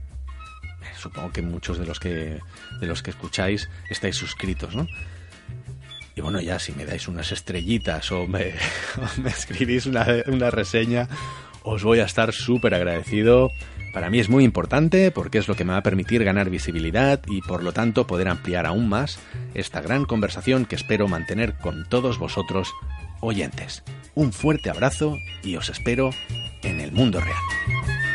Supongo 1.04 1.34
que 1.34 1.42
muchos 1.42 1.78
de 1.78 1.86
los 1.86 2.00
que 2.00 2.40
de 2.80 2.88
los 2.88 3.04
que 3.04 3.12
escucháis 3.12 3.70
estáis 3.90 4.16
suscritos, 4.16 4.74
¿no? 4.74 4.88
Y 6.16 6.22
bueno, 6.22 6.40
ya 6.40 6.60
si 6.60 6.72
me 6.72 6.86
dais 6.86 7.10
unas 7.10 7.34
estrellitas 7.34 8.10
o 8.14 8.26
me, 8.26 8.54
escribís 9.26 9.86
una, 9.86 10.08
una 10.28 10.50
reseña, 10.50 11.10
os 11.64 11.84
voy 11.84 12.00
a 12.00 12.06
estar 12.06 12.32
súper 12.32 12.74
agradecido. 12.74 13.50
Para 13.94 14.10
mí 14.10 14.20
es 14.20 14.30
muy 14.30 14.46
importante 14.46 15.12
porque 15.12 15.40
es 15.40 15.50
lo 15.50 15.56
que 15.56 15.66
me 15.66 15.74
va 15.74 15.80
a 15.80 15.84
permitir 15.84 16.24
ganar 16.24 16.50
visibilidad 16.50 17.22
y 17.28 17.42
por 17.42 17.64
lo 17.64 17.74
tanto 17.74 18.08
poder 18.08 18.30
ampliar 18.30 18.66
aún 18.66 18.88
más 18.88 19.20
esta 19.54 19.82
gran 19.82 20.06
conversación 20.06 20.66
que 20.66 20.76
espero 20.76 21.10
mantener 21.10 21.58
con 21.58 21.88
todos 21.90 22.18
vosotros 22.18 22.72
oyentes. 23.20 23.84
Un 24.16 24.32
fuerte 24.32 24.70
abrazo 24.70 25.18
y 25.44 25.58
os 25.58 25.70
espero 25.70 26.12
en 26.64 26.80
el 26.80 26.94
mundo 26.94 27.20
real. 27.20 28.13